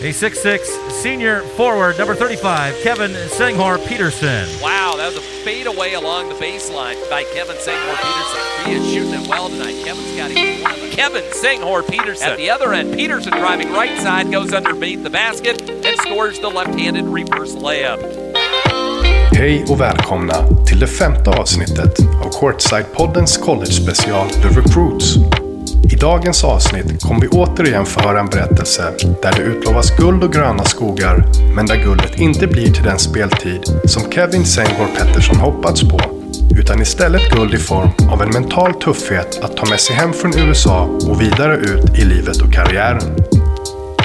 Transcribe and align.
A 0.00 0.10
6'6 0.10 0.90
senior 0.90 1.42
forward, 1.56 1.96
number 1.98 2.14
35, 2.14 2.74
Kevin 2.82 3.12
Senghor 3.12 3.78
Peterson. 3.86 4.48
Wow, 4.60 4.94
that 4.96 5.06
was 5.06 5.16
a 5.16 5.20
fade 5.20 5.66
away 5.66 5.94
along 5.94 6.28
the 6.28 6.34
baseline 6.34 6.96
by 7.08 7.22
Kevin 7.24 7.56
Senghor 7.56 7.96
Peterson. 7.96 8.40
He 8.66 8.72
is 8.72 8.92
shooting 8.92 9.22
it 9.22 9.28
well 9.28 9.48
tonight. 9.48 9.76
Kevin's 9.84 10.16
got 10.16 10.30
him 10.30 10.62
one. 10.62 10.90
Kevin 10.90 11.22
Senghor 11.32 11.88
Peterson. 11.88 12.30
At 12.30 12.36
the 12.36 12.50
other 12.50 12.72
end, 12.72 12.94
Peterson 12.94 13.32
driving 13.32 13.70
right 13.72 13.96
side, 14.00 14.32
goes 14.32 14.52
underneath 14.52 15.04
the 15.04 15.10
basket 15.10 15.68
and 15.70 15.96
scores 16.00 16.40
the 16.40 16.48
left-handed 16.48 17.04
reverse 17.04 17.54
layup. 17.54 18.00
Hej 19.32 19.64
och 19.68 19.80
välkomna 19.80 20.46
till 20.66 20.80
det 20.80 20.86
femte 20.86 21.30
avsnittet 21.30 21.98
av 22.24 22.30
Courtside-poddens 22.40 23.38
college-special 23.44 24.30
The 24.30 24.48
Recruits. 24.48 25.41
I 25.90 25.96
dagens 25.96 26.44
avsnitt 26.44 27.02
kommer 27.02 27.20
vi 27.20 27.28
återigen 27.28 27.86
få 27.86 28.00
höra 28.00 28.20
en 28.20 28.26
berättelse 28.26 28.82
där 29.22 29.32
det 29.32 29.42
utlovas 29.42 29.96
guld 29.96 30.24
och 30.24 30.32
gröna 30.32 30.64
skogar, 30.64 31.24
men 31.54 31.66
där 31.66 31.76
guldet 31.76 32.20
inte 32.20 32.46
blir 32.46 32.72
till 32.72 32.84
den 32.84 32.98
speltid 32.98 33.60
som 33.84 34.12
Kevin 34.12 34.44
Senghor 34.44 34.86
Pettersson 34.96 35.36
hoppats 35.36 35.82
på, 35.82 36.00
utan 36.58 36.82
istället 36.82 37.30
guld 37.30 37.54
i 37.54 37.58
form 37.58 37.90
av 38.12 38.22
en 38.22 38.30
mental 38.30 38.74
tuffhet 38.74 39.40
att 39.42 39.56
ta 39.56 39.70
med 39.70 39.80
sig 39.80 39.96
hem 39.96 40.12
från 40.12 40.38
USA 40.38 40.88
och 41.08 41.20
vidare 41.20 41.56
ut 41.56 41.98
i 41.98 42.04
livet 42.04 42.42
och 42.42 42.52
karriären. 42.52 43.16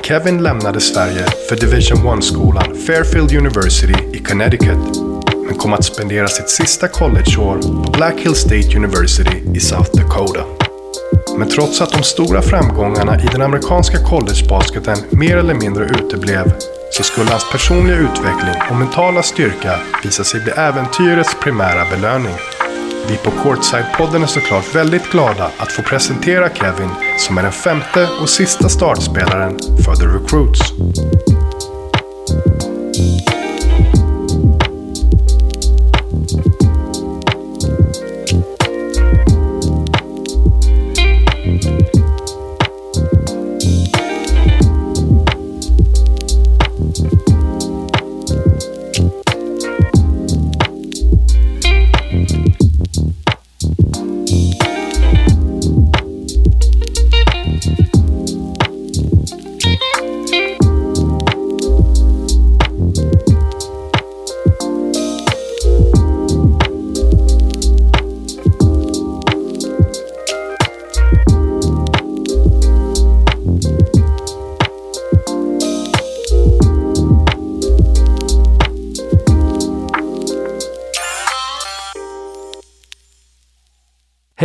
Kevin 0.04 0.44
lämnade 0.44 0.80
Sverige 0.80 1.26
för 1.49 1.55
Division 1.55 1.98
1-skolan 1.98 2.76
Fairfield 2.88 3.35
University 3.35 3.96
i 4.13 4.20
Connecticut 4.20 4.98
men 5.48 5.57
kom 5.57 5.73
att 5.73 5.85
spendera 5.85 6.27
sitt 6.27 6.49
sista 6.49 6.88
collegeår 6.88 7.57
på 7.84 7.91
Black 7.91 8.16
Hill 8.20 8.35
State 8.35 8.77
University 8.77 9.44
i 9.54 9.59
South 9.59 9.91
Dakota. 9.94 10.66
Men 11.38 11.50
trots 11.50 11.82
att 11.82 11.91
de 11.91 12.04
stora 12.04 12.41
framgångarna 12.41 13.20
i 13.22 13.26
den 13.32 13.41
amerikanska 13.41 13.98
collegebasketen 13.98 14.98
mer 15.09 15.38
eller 15.38 15.54
mindre 15.54 15.86
uteblev 15.86 16.54
så 16.91 17.04
skulle 17.04 17.30
hans 17.30 17.52
personliga 17.52 17.98
utveckling 17.98 18.55
och 18.70 18.76
mentala 18.76 19.24
styrka 19.24 19.80
visa 20.04 20.24
sig 20.24 20.41
bli 20.41 20.52
äventyrets 20.52 21.35
primära 21.43 21.90
belöning. 21.96 22.35
Vi 23.10 23.18
på 23.18 23.32
Courtside-podden 23.32 24.24
är 24.24 24.27
såklart 24.27 24.76
väldigt 24.76 25.12
glada 25.12 25.52
att 25.58 25.71
få 25.71 25.82
presentera 25.82 26.49
Kevin 26.49 26.90
som 27.20 27.38
är 27.38 27.43
den 27.43 27.52
femte 27.52 28.10
och 28.21 28.30
sista 28.30 28.70
startspelaren 28.70 29.60
för 29.85 29.96
The 29.96 30.05
Recruits. 30.05 30.74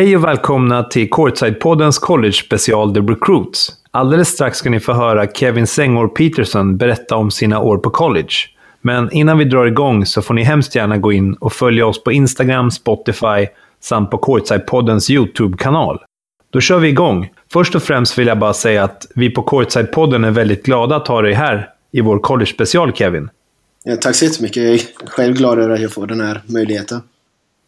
Hej 0.02 0.16
och 0.16 0.24
välkomna 0.24 0.82
till 0.82 1.10
Courtside-poddens 1.10 2.00
college-special 2.00 2.94
The 2.94 3.00
Recruits. 3.00 3.72
Alldeles 3.90 4.28
strax 4.28 4.58
ska 4.58 4.70
ni 4.70 4.80
få 4.80 4.92
höra 4.92 5.26
Kevin 5.26 5.66
Senghor 5.66 6.08
Peterson 6.08 6.76
berätta 6.76 7.16
om 7.16 7.30
sina 7.30 7.60
år 7.60 7.78
på 7.78 7.90
college. 7.90 8.32
Men 8.80 9.12
innan 9.12 9.38
vi 9.38 9.44
drar 9.44 9.66
igång 9.66 10.06
så 10.06 10.22
får 10.22 10.34
ni 10.34 10.42
hemskt 10.42 10.74
gärna 10.74 10.98
gå 10.98 11.12
in 11.12 11.34
och 11.34 11.52
följa 11.52 11.86
oss 11.86 12.04
på 12.04 12.12
Instagram, 12.12 12.70
Spotify 12.70 13.46
samt 13.80 14.10
på 14.10 14.16
Courtside-poddens 14.16 15.10
YouTube-kanal. 15.10 15.98
Då 16.50 16.60
kör 16.60 16.78
vi 16.78 16.88
igång. 16.88 17.30
Först 17.52 17.74
och 17.74 17.82
främst 17.82 18.18
vill 18.18 18.26
jag 18.26 18.38
bara 18.38 18.54
säga 18.54 18.84
att 18.84 19.06
vi 19.14 19.30
på 19.30 19.42
Courtside-podden 19.42 20.26
är 20.26 20.30
väldigt 20.30 20.64
glada 20.64 20.96
att 20.96 21.08
ha 21.08 21.22
dig 21.22 21.32
här 21.32 21.68
i 21.92 22.00
vår 22.00 22.18
college-special, 22.18 22.92
Kevin. 22.92 23.28
Tack 24.00 24.14
så 24.14 24.24
jättemycket. 24.24 24.62
Jag 24.62 24.74
är 24.74 24.80
själv 25.06 25.34
glad 25.34 25.58
över 25.58 25.74
att 25.74 25.80
jag 25.80 25.92
får 25.92 26.06
den 26.06 26.20
här 26.20 26.42
möjligheten. 26.46 27.00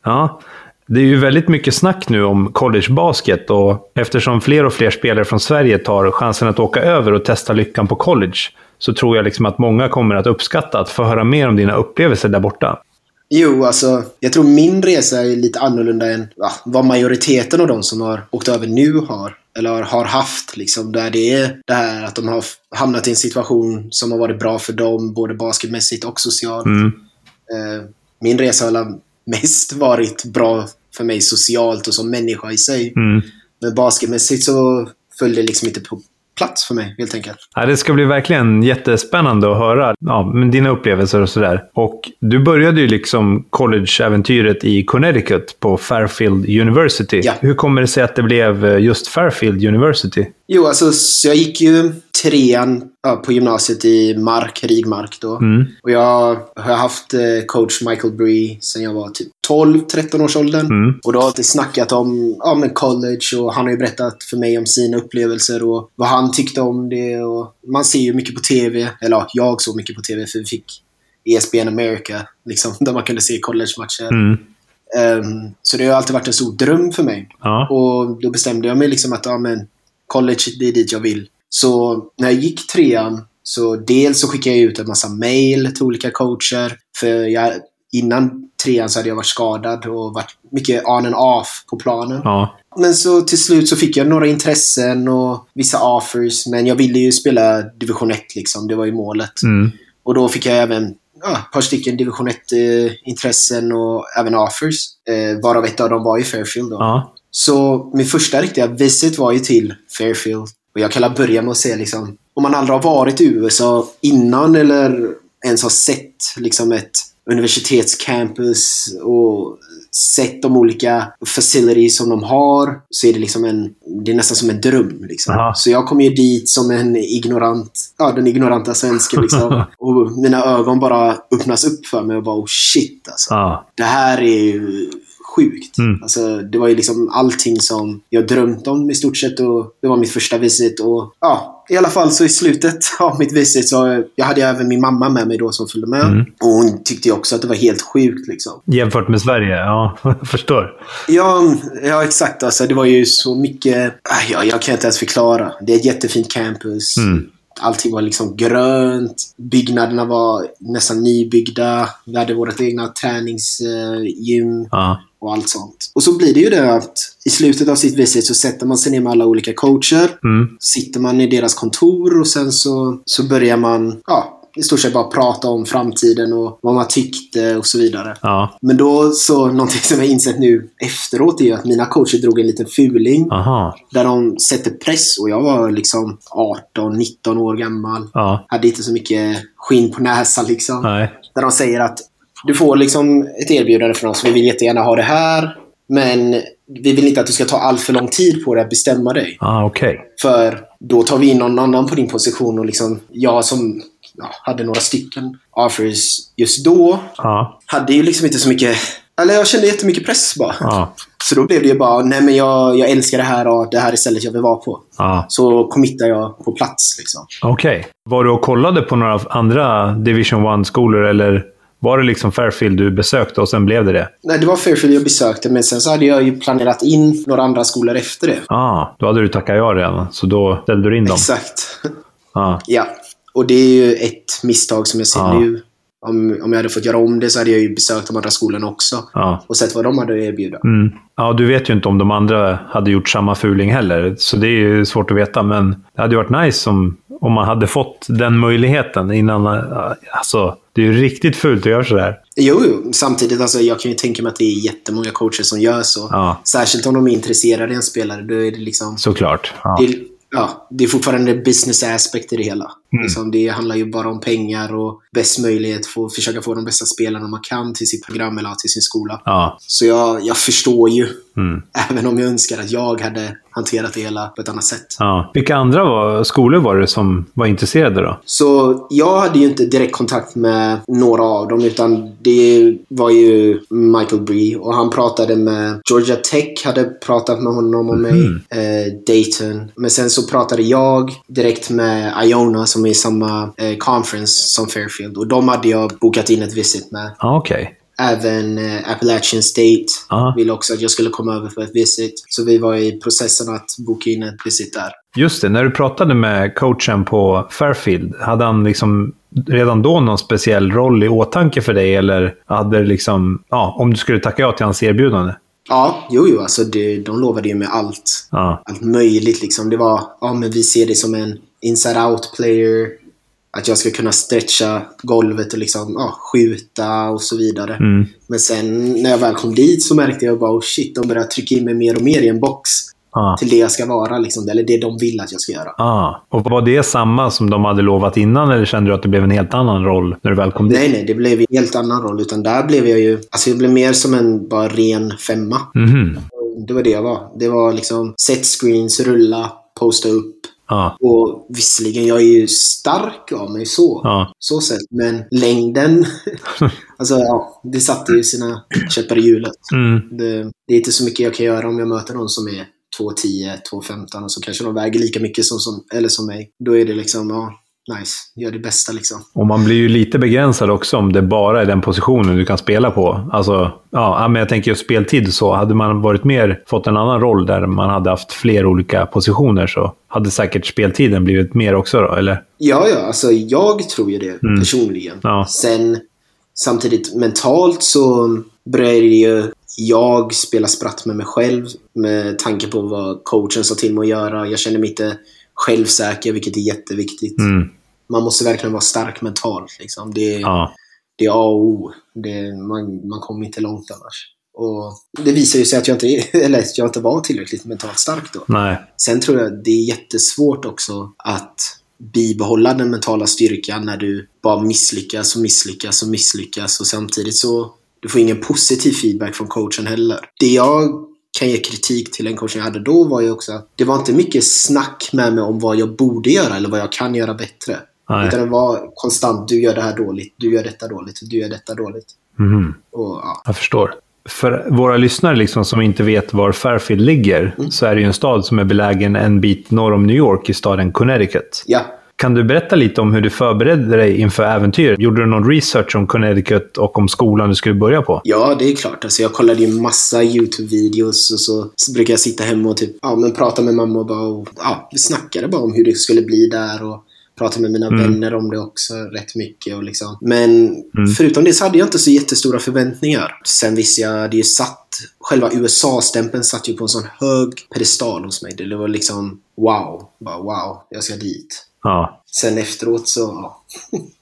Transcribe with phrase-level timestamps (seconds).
[0.05, 0.41] Ja,
[0.87, 5.25] det är ju väldigt mycket snack nu om collegebasket och eftersom fler och fler spelare
[5.25, 8.39] från Sverige tar chansen att åka över och testa lyckan på college
[8.79, 11.75] så tror jag liksom att många kommer att uppskatta att få höra mer om dina
[11.75, 12.83] upplevelser där borta.
[13.31, 17.83] Jo, alltså jag tror min resa är lite annorlunda än va, vad majoriteten av de
[17.83, 19.37] som har åkt över nu har.
[19.59, 20.93] Eller har haft, liksom.
[20.93, 22.45] Där det är det här att de har
[22.77, 26.67] hamnat i en situation som har varit bra för dem, både basketmässigt och socialt.
[26.67, 26.87] Mm.
[26.87, 27.85] Eh,
[28.21, 28.73] min resa har
[29.27, 32.93] mest varit bra för mig socialt och som människa i sig.
[32.97, 33.23] Mm.
[33.61, 36.01] Men basketmässigt så föll det liksom inte på
[36.39, 37.37] plats för mig, helt enkelt.
[37.55, 41.65] Ja, det ska bli verkligen jättespännande att höra ja, men dina upplevelser och sådär.
[41.73, 47.21] Och du började ju liksom college-äventyret i Connecticut på Fairfield University.
[47.25, 47.33] Ja.
[47.41, 50.27] Hur kommer det sig att det blev just Fairfield University?
[50.47, 55.37] Jo, alltså så jag gick ju trean ja, på gymnasiet i Mark, Rigmark då.
[55.37, 55.67] Mm.
[55.83, 60.67] Och jag har haft eh, coach Michael Bree sedan jag var typ 12-13 års åldern.
[60.67, 61.01] Mm.
[61.05, 64.37] Och då har vi snackat om ja, men college och han har ju berättat för
[64.37, 67.23] mig om sina upplevelser och vad han tyckte om det.
[67.23, 70.39] Och man ser ju mycket på TV, eller ja, jag såg mycket på TV för
[70.39, 70.83] vi fick
[71.25, 74.13] ESPN America, liksom, där man kunde se college-matcher.
[74.13, 74.39] Mm.
[74.97, 77.29] Ehm, så det har alltid varit en stor dröm för mig.
[77.41, 77.69] Ja.
[77.71, 79.67] Och då bestämde jag mig liksom att ja, men,
[80.07, 81.29] college, det är dit jag vill.
[81.49, 85.83] Så när jag gick trean, så dels så skickade jag ut en massa mail till
[85.83, 86.79] olika coacher.
[87.01, 87.53] För jag,
[87.93, 92.21] innan trean så hade jag varit skadad och varit mycket on and off på planen.
[92.25, 92.59] Ja.
[92.77, 96.47] Men så till slut så fick jag några intressen och vissa offers.
[96.47, 98.69] Men jag ville ju spela division 1 liksom.
[98.69, 99.43] Det var ju målet.
[99.43, 99.71] Mm.
[100.03, 104.77] Och då fick jag även ja, ett par stycken division 1-intressen och även offers.
[105.09, 106.77] Eh, varav ett av dem var i Fairfield då.
[106.77, 107.14] Ja.
[107.37, 110.49] Så min första riktiga visit var ju till Fairfield.
[110.75, 113.89] Och jag kan börja med att säga liksom, om man aldrig har varit i USA
[114.01, 115.09] innan eller
[115.45, 116.91] ens har sett liksom ett
[117.31, 119.59] universitetscampus och
[120.17, 124.37] sett de olika facilities som de har så är det liksom en, det är nästan
[124.37, 125.05] som en dröm.
[125.05, 125.35] Liksom.
[125.35, 125.55] Aha.
[125.55, 129.65] Så jag kom ju dit som en ignorant, ja den ignoranta svensken liksom.
[129.79, 133.35] och mina ögon bara öppnas upp för mig och bara oh shit alltså.
[133.35, 133.69] Ja.
[133.75, 134.91] Det här är ju
[135.37, 135.79] sjukt.
[135.79, 136.03] Mm.
[136.03, 139.89] Alltså, det var ju liksom allting som jag drömt om i stort sett och det
[139.89, 143.69] var mitt första visit och ja, i alla fall så i slutet av mitt visit
[143.69, 146.05] så jag hade jag även min mamma med mig då som följde med.
[146.05, 146.21] Mm.
[146.21, 148.53] Och hon tyckte ju också att det var helt sjukt liksom.
[148.65, 149.99] Jämfört med Sverige, ja.
[150.03, 150.71] Jag förstår.
[151.09, 152.43] Ja, ja exakt.
[152.43, 153.95] Alltså, det var ju så mycket...
[154.03, 155.53] Ah, Ja, jag kan inte ens förklara.
[155.61, 156.97] Det är ett jättefint campus.
[156.97, 157.27] Mm.
[157.61, 159.23] Allting var liksom grönt.
[159.37, 161.89] Byggnaderna var nästan nybyggda.
[162.07, 165.01] Vi hade vårt egna träningsgym Ja.
[165.19, 165.91] och allt sånt.
[165.95, 166.93] Och så blir det ju det att
[167.25, 170.19] i slutet av sitt visit så sätter man sig ner med alla olika coacher.
[170.25, 170.49] Mm.
[170.61, 174.93] Sitter man i deras kontor och sen så, så börjar man, ja, i stort sett
[174.93, 178.17] bara prata om framtiden och vad man tyckte och så vidare.
[178.23, 178.59] Ja.
[178.63, 182.41] Men då så, någonting som jag insett nu efteråt är ju att mina coacher drog
[182.41, 183.31] en liten fuling.
[183.31, 183.77] Aha.
[183.91, 186.19] Där de sätter press och jag var liksom
[186.77, 188.09] 18-19 år gammal.
[188.15, 188.47] Ja.
[188.49, 190.83] Hade inte så mycket skinn på näsan liksom.
[190.83, 191.13] Nej.
[191.35, 191.99] Där de säger att
[192.47, 194.25] du får liksom ett erbjudande från oss.
[194.25, 195.57] Vi vill jättegärna ha det här.
[195.89, 196.35] Men
[196.69, 199.13] vi vill inte att du ska ta allt för lång tid på det att bestämma
[199.13, 199.37] dig.
[199.41, 200.01] Ah, okej.
[200.23, 203.83] För då tar vi in någon annan på din position och liksom jag som
[204.19, 207.61] ja, hade några stycken offers just då Ja.
[207.67, 208.77] hade ju liksom inte så mycket...
[209.21, 210.55] Eller jag kände jättemycket press bara.
[210.61, 210.95] Ja.
[211.25, 213.79] Så då blev det ju bara, nej men jag, jag älskar det här och det
[213.79, 214.81] här är stället jag vill vara på.
[214.99, 215.25] Ja.
[215.29, 217.27] Så committar jag på plats liksom.
[217.43, 217.87] Okej.
[218.11, 221.45] Var du och kollade på några andra Division 1-skolor eller
[221.79, 224.09] var det liksom Fairfield du besökte och sen blev det det?
[224.23, 227.43] Nej, det var Fairfield jag besökte, men sen så hade jag ju planerat in några
[227.43, 228.39] andra skolor efter det.
[228.49, 231.15] Ah, då hade du tackat ja redan, så då ställde du in dem?
[231.15, 231.81] Exakt.
[232.33, 232.59] Ah.
[232.67, 232.87] ja.
[233.35, 235.39] Och det är ju ett misstag som jag ser Ja.
[235.41, 235.63] nu.
[236.07, 238.31] Om, om jag hade fått göra om det så hade jag ju besökt de andra
[238.31, 239.05] skolorna också.
[239.15, 239.45] Ja.
[239.47, 240.59] Och sett vad de hade att erbjuda.
[240.65, 240.93] Mm.
[241.17, 244.47] Ja, du vet ju inte om de andra hade gjort samma fuling heller, så det
[244.47, 245.43] är ju svårt att veta.
[245.43, 249.47] Men det hade ju varit nice om, om man hade fått den möjligheten innan.
[250.13, 252.17] Alltså, det är ju riktigt fult att göra sådär.
[252.37, 252.93] Jo, jo.
[252.93, 256.09] Samtidigt, alltså, jag kan ju tänka mig att det är jättemånga coacher som gör så.
[256.13, 256.41] Ja.
[256.49, 258.23] Särskilt om de är intresserade i en spelare.
[258.23, 258.99] Då är det liksom...
[258.99, 259.53] Såklart.
[259.65, 259.77] Ja.
[259.81, 259.99] Det,
[260.35, 262.71] ja, det är fortfarande business aspect i det hela.
[262.93, 263.03] Mm.
[263.03, 266.65] Liksom, det handlar ju bara om pengar och bäst möjlighet för att försöka få de
[266.65, 269.23] bästa spelarna man kan till sitt program eller till sin skola.
[269.25, 269.57] Ja.
[269.61, 271.09] Så jag, jag förstår ju.
[271.37, 271.63] Mm.
[271.91, 274.87] Även om jag önskar att jag hade hanterat det hela på ett annat sätt.
[274.99, 275.31] ja.
[275.35, 278.21] Vilka andra var, skolor var det som var intresserade då?
[278.25, 283.61] Så jag hade ju inte direkt kontakt med några av dem utan det var ju
[283.71, 288.13] Michael Bree och han pratade med Georgia Tech, hade pratat med honom och mig.
[288.13, 288.41] Mhm.
[288.51, 289.71] Eh, Dayton.
[289.77, 294.67] Men sen så pratade jag direkt med Iona som är i samma eh, conference som
[294.67, 297.11] Fairfield och de hade jag bokat in ett visit med.
[297.19, 297.79] Ja, okej.
[298.01, 300.35] Även eh, Appalachian State Ja.
[300.37, 302.15] ville också att jag skulle komma över för ett visit.
[302.29, 304.93] Så vi var i processen att boka in ett visit där.
[305.17, 309.13] Just det, när du pratade med coachen på Fairfield, hade han liksom
[309.49, 311.97] redan då någon speciell roll i åtanke för dig?
[311.97, 315.33] Eller hade det liksom, ja, om du skulle tacka ja till hans erbjudande?
[315.69, 316.41] Ja, jo, jo.
[316.41, 318.29] Alltså det, de lovade ju med allt.
[318.31, 319.71] Ja, Allt möjligt liksom.
[319.71, 322.89] Det var, ja men vi ser det som en inside-out player.
[323.57, 327.75] Att jag ska kunna stretcha golvet och liksom, ja, skjuta och så vidare.
[327.75, 328.07] mm.
[328.27, 331.25] Men sen när jag väl kom dit så märkte jag bara, oh shit, de börjar
[331.25, 332.71] trycka in mig mer och mer i en box.
[333.15, 333.37] ja.
[333.39, 334.49] Till det jag ska vara liksom.
[334.49, 335.71] Eller det de vill att jag ska göra.
[335.79, 336.15] Ah.
[336.29, 339.25] Och var det samma som de hade lovat innan eller kände du att det blev
[339.25, 340.79] en helt annan roll när du väl kom dit?
[340.79, 342.21] Nej, nej, det blev en helt annan roll.
[342.21, 345.61] Utan där blev jag ju, alltså jag blev mer som en bara ren femma.
[345.75, 346.19] Mhm.
[346.67, 347.21] Det var det jag var.
[347.39, 350.37] Det var liksom set screens, rulla, posta upp.
[350.69, 354.01] Ja, Och visserligen, jag är ju stark av mig så.
[354.05, 354.33] ja.
[354.39, 354.81] Så sett.
[354.91, 356.07] Men längden,
[356.99, 359.53] alltså ja, det satte ju sina käppar i hjulet.
[359.73, 360.19] Mm.
[360.19, 362.67] Det, det är inte så mycket jag kan göra om jag möter någon som är
[363.01, 366.51] 2,10, 2,15 och så kanske de väger lika mycket som, som, eller som mig.
[366.65, 367.53] Då är det liksom, ja,
[367.99, 368.17] nice.
[368.37, 369.25] Gör det bästa liksom.
[369.33, 372.59] Och man blir ju lite begränsad också om det bara är den positionen du kan
[372.59, 373.31] spela på.
[373.33, 375.53] Alltså, ja, men jag tänker just speltid så.
[375.53, 379.67] Hade man varit mer, fått en annan roll där man hade haft fler olika positioner
[379.67, 382.43] så hade säkert speltiden blivit mer också då, eller?
[382.59, 385.17] Ja, ja, alltså jag tror ju det personligen.
[385.23, 385.47] Ja.
[385.49, 385.99] Sen
[386.55, 389.45] samtidigt mentalt så började ju
[389.77, 394.09] jag spela spratt med mig själv med tanke på vad coachen sa till mig att
[394.09, 394.47] göra.
[394.47, 395.17] Jag kände mig inte
[395.55, 397.39] självsäker, vilket är jätteviktigt.
[397.39, 397.69] Mm.
[398.09, 399.77] Man måste verkligen vara stark mentalt.
[399.81, 400.15] Liksom.
[400.15, 400.75] Det, Ja.
[401.19, 401.93] det är A och O.
[402.15, 404.31] Det, man, man kommer inte långt annars.
[404.57, 404.93] Och
[405.25, 407.99] det visar ju sig att jag inte, är- eller att jag inte var tillräckligt mentalt
[407.99, 408.45] stark då.
[408.49, 408.77] Nej.
[408.97, 411.61] Sen tror jag det är jättesvårt också att
[412.13, 417.71] bibehålla den mentala styrkan när du bara misslyckas och misslyckas och misslyckas och samtidigt så
[418.01, 420.21] du får ingen positiv feedback från coachen heller.
[420.41, 421.05] Det jag
[421.39, 423.97] kan ge kritik till den coachen jag hade då var ju också att det var
[423.97, 427.35] inte mycket snack med mig om vad jag borde göra eller vad jag kan göra
[427.35, 427.77] bättre.
[428.11, 428.29] Nej.
[428.29, 431.49] Utan det var konstant, du gör det här dåligt, du gör detta dåligt, du gör
[431.49, 432.07] detta dåligt.
[432.39, 432.75] Mhm.
[432.93, 433.43] Och, ja.
[433.47, 433.95] Jag förstår.
[434.29, 437.71] För våra lyssnare liksom, som inte vet var Fairfield ligger, Mm.
[437.71, 440.51] så är det ju en stad som är belägen en bit norr om New York
[440.51, 441.65] i staden Connecticut.
[441.67, 441.81] Ja,
[442.25, 445.01] Kan du berätta lite om hur du förberedde dig inför äventyret?
[445.01, 448.21] Gjorde du någon research om Connecticut och om skolan du skulle börja på?
[448.25, 449.05] Ja, det är klart.
[449.05, 452.97] Alltså, jag kollade ju massa YouTube-videos och så, så brukar jag sitta hemma och typ,
[453.03, 455.97] ja, men prata med mamma och bara, och, ja, vi snackade bara om hur det
[455.97, 457.05] skulle bli där och
[457.39, 459.77] pratade med mina vänner om det också rätt mycket.
[459.77, 460.19] Och liksom.
[460.21, 460.77] Men
[461.17, 463.41] förutom det så hade jag inte så jättestora förväntningar.
[463.47, 464.89] Sen visste jag, det ju satt,
[465.21, 468.55] själva USA-stämpeln satt ju på en sån hög pedestal hos mig.
[468.57, 471.67] Det var liksom wow, bara wow, jag ska dit.
[471.85, 472.23] Ja.
[472.27, 473.53] Sen efteråt så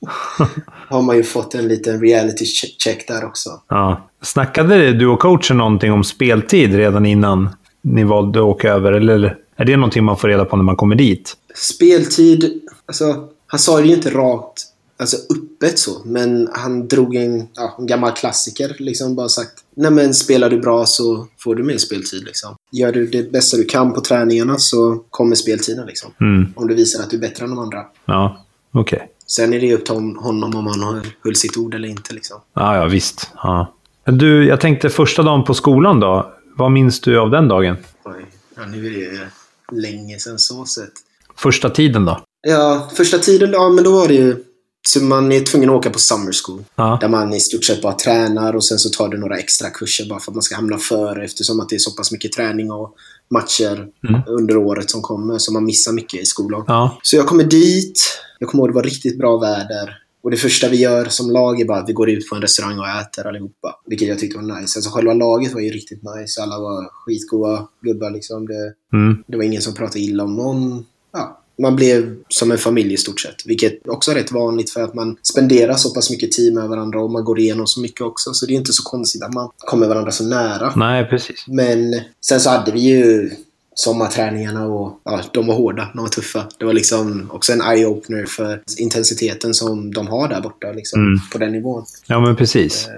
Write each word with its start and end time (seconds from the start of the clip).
har 0.88 1.02
man 1.02 1.16
ju 1.16 1.22
fått 1.22 1.54
en 1.54 1.68
liten 1.68 2.00
reality 2.00 2.44
che- 2.44 2.76
check 2.78 3.08
där 3.08 3.24
också. 3.24 3.50
ja. 3.68 4.08
Snackade 4.22 4.92
du 4.92 5.06
och 5.06 5.20
coachen 5.20 5.56
någonting 5.56 5.92
om 5.92 6.04
speltid 6.04 6.74
redan 6.74 7.06
innan 7.06 7.48
ni 7.82 8.04
valde 8.04 8.38
att 8.38 8.44
åka 8.44 8.70
över? 8.72 8.92
Eller 8.92 9.36
är 9.56 9.64
det 9.64 9.76
någonting 9.76 10.04
man 10.04 10.16
får 10.16 10.28
reda 10.28 10.44
på 10.44 10.56
när 10.56 10.62
man 10.64 10.76
kommer 10.76 10.96
dit? 10.96 11.36
Speltid, 11.54 12.60
alltså 12.86 13.28
han 13.46 13.60
sa 13.60 13.80
det 13.80 13.86
ju 13.86 13.94
inte 13.94 14.10
rakt 14.10 14.62
alltså 15.02 15.16
öppet 15.16 15.78
så, 15.78 15.90
men 16.04 16.48
han 16.52 16.88
drog 16.88 17.14
en, 17.16 17.48
ja, 17.54 17.76
en 17.78 17.86
gammal 17.86 18.12
klassiker. 18.12 18.76
Liksom 18.78 19.14
bara 19.16 19.28
sagt, 19.28 19.52
nej 19.76 19.90
men 19.90 20.14
spelar 20.14 20.50
du 20.50 20.60
bra 20.60 20.86
så 20.86 21.26
får 21.38 21.54
du 21.54 21.62
mer 21.62 21.78
speltid 21.78 22.24
liksom. 22.24 22.54
Gör 22.72 22.92
du 22.92 23.06
det 23.06 23.32
bästa 23.32 23.56
du 23.56 23.64
kan 23.64 23.92
på 23.92 24.00
träningarna 24.00 24.58
så 24.58 25.02
kommer 25.10 25.36
speltiden 25.36 25.86
liksom. 25.86 26.10
Mm. 26.20 26.52
Om 26.56 26.68
du 26.68 26.74
visar 26.74 27.02
att 27.02 27.10
du 27.10 27.16
är 27.16 27.20
bättre 27.20 27.44
än 27.44 27.50
de 27.50 27.58
andra. 27.58 27.84
Ja, 28.04 28.44
okej. 28.72 29.08
Sen 29.26 29.52
är 29.54 29.60
det 29.60 29.74
upp 29.74 29.84
till 29.84 29.94
hon- 29.94 30.16
honom 30.16 30.56
om 30.56 30.66
han 30.66 30.80
har- 30.82 31.06
höll 31.24 31.36
sitt 31.36 31.56
ord 31.56 31.74
eller 31.74 31.88
inte 31.88 32.14
liksom. 32.14 32.40
Ja, 32.54 32.76
ja, 32.76 32.86
visst. 32.86 33.30
Ja. 33.34 33.74
Du, 34.04 34.46
jag 34.46 34.60
tänkte 34.60 34.90
första 34.90 35.22
dagen 35.22 35.44
på 35.44 35.54
skolan 35.54 36.00
då. 36.00 36.32
Vad 36.56 36.72
minns 36.72 37.00
du 37.00 37.18
av 37.18 37.30
den 37.30 37.48
dagen? 37.48 37.76
Oj, 38.04 38.26
ja, 38.56 38.62
nu 38.66 38.86
är 38.86 39.10
det 39.10 39.28
länge 39.80 40.18
sedan 40.18 40.38
så 40.38 40.64
sett. 40.64 40.92
Första 41.36 41.70
tiden 41.70 42.04
då? 42.04 42.20
Ja, 42.48 42.90
första 42.94 43.18
tiden, 43.18 43.50
ja 43.52 43.68
men 43.68 43.84
då 43.84 43.92
var 43.92 44.08
det 44.08 44.14
ju... 44.14 44.44
Så 44.88 45.00
man 45.02 45.32
är 45.32 45.40
tvungen 45.40 45.70
att 45.70 45.76
åka 45.76 45.90
på 45.90 45.98
summer 45.98 46.32
school. 46.44 46.64
Ja. 46.76 46.98
Där 47.00 47.08
man 47.08 47.32
i 47.34 47.40
stort 47.40 47.64
sett 47.64 47.82
bara 47.82 47.92
tränar 47.92 48.56
och 48.56 48.64
sen 48.64 48.78
så 48.78 48.88
tar 48.88 49.08
du 49.08 49.18
några 49.18 49.38
extra 49.38 49.70
kurser 49.70 50.08
bara 50.08 50.20
för 50.20 50.30
att 50.30 50.34
man 50.34 50.42
ska 50.42 50.54
hamna 50.56 50.78
före 50.78 51.24
eftersom 51.24 51.60
att 51.60 51.68
det 51.68 51.74
är 51.74 51.78
så 51.78 51.90
pass 51.90 52.12
mycket 52.12 52.32
träning 52.32 52.70
och 52.72 52.94
matcher 53.30 53.88
under 54.26 54.56
året 54.56 54.90
som 54.90 55.02
kommer. 55.02 55.38
Så 55.38 55.52
man 55.52 55.64
missar 55.64 55.92
mycket 55.92 56.22
i 56.22 56.26
skolan. 56.26 56.64
Ja. 56.66 56.98
Så 57.02 57.16
jag 57.16 57.26
kommer 57.26 57.44
dit. 57.44 58.00
Jag 58.38 58.48
kommer 58.48 58.62
ihåg 58.62 58.70
det 58.70 58.74
var 58.74 58.82
riktigt 58.82 59.18
bra 59.18 59.38
väder. 59.38 59.98
Och 60.22 60.30
det 60.30 60.36
första 60.36 60.68
vi 60.68 60.76
gör 60.76 61.04
som 61.04 61.30
lag 61.30 61.60
är 61.60 61.64
bara 61.64 61.78
att 61.78 61.88
vi 61.88 61.92
går 61.92 62.10
ut 62.10 62.28
på 62.28 62.34
en 62.36 62.42
restaurang 62.42 62.78
och 62.78 62.88
äter 62.88 63.26
allihopa. 63.26 63.80
Vilket 63.86 64.08
jag 64.08 64.18
tyckte 64.18 64.38
var 64.38 64.60
nice. 64.60 64.78
Alltså 64.78 64.90
själva 64.90 65.14
laget 65.14 65.52
var 65.54 65.60
ju 65.60 65.70
riktigt 65.70 66.00
nice. 66.02 66.42
Alla 66.42 66.58
var 66.58 66.88
skitgoa 66.92 67.68
gubbar 67.82 68.10
liksom. 68.10 68.46
Det, 68.46 68.74
Mm. 68.92 69.22
det 69.26 69.36
var 69.36 69.44
ingen 69.44 69.62
som 69.62 69.74
pratade 69.74 70.00
illa 70.00 70.24
om 70.24 70.36
någon. 70.36 70.84
Man 71.58 71.76
blev 71.76 72.16
som 72.28 72.50
en 72.50 72.58
familj 72.58 72.94
i 72.94 72.96
stort 72.96 73.20
sett. 73.20 73.46
Vilket 73.46 73.88
också 73.88 74.10
är 74.10 74.14
rätt 74.14 74.32
vanligt 74.32 74.70
för 74.70 74.82
att 74.82 74.94
man 74.94 75.16
spenderar 75.22 75.74
så 75.74 75.94
pass 75.94 76.10
mycket 76.10 76.32
tid 76.32 76.54
med 76.54 76.68
varandra 76.68 77.00
och 77.00 77.10
man 77.10 77.24
går 77.24 77.40
igenom 77.40 77.66
så 77.66 77.80
mycket 77.80 78.00
också. 78.00 78.32
Så 78.34 78.46
det 78.46 78.52
är 78.52 78.56
inte 78.56 78.72
så 78.72 78.82
konstigt 78.82 79.22
att 79.22 79.34
man 79.34 79.50
kommer 79.56 79.88
varandra 79.88 80.12
så 80.12 80.24
nära. 80.24 80.72
Nej, 80.76 81.04
precis. 81.04 81.44
Men 81.46 82.00
sen 82.20 82.40
så 82.40 82.50
hade 82.50 82.72
vi 82.72 82.80
ju 82.80 83.30
sommarträningarna 83.74 84.66
och 84.66 85.00
ja, 85.04 85.20
de 85.32 85.46
var 85.46 85.54
hårda, 85.54 85.88
de 85.94 86.00
var 86.02 86.08
tuffa. 86.08 86.46
Det 86.58 86.64
var 86.64 86.72
liksom 86.72 87.30
också 87.32 87.52
en 87.52 87.62
eye-opener 87.62 88.26
för 88.26 88.62
intensiteten 88.78 89.54
som 89.54 89.94
de 89.94 90.06
har 90.06 90.28
där 90.28 90.40
borta 90.40 90.72
liksom, 90.72 91.00
Mm. 91.00 91.18
på 91.32 91.38
den 91.38 91.52
nivån. 91.52 91.84
Ja, 92.06 92.20
men 92.20 92.36
precis. 92.36 92.88
Eh, 92.88 92.92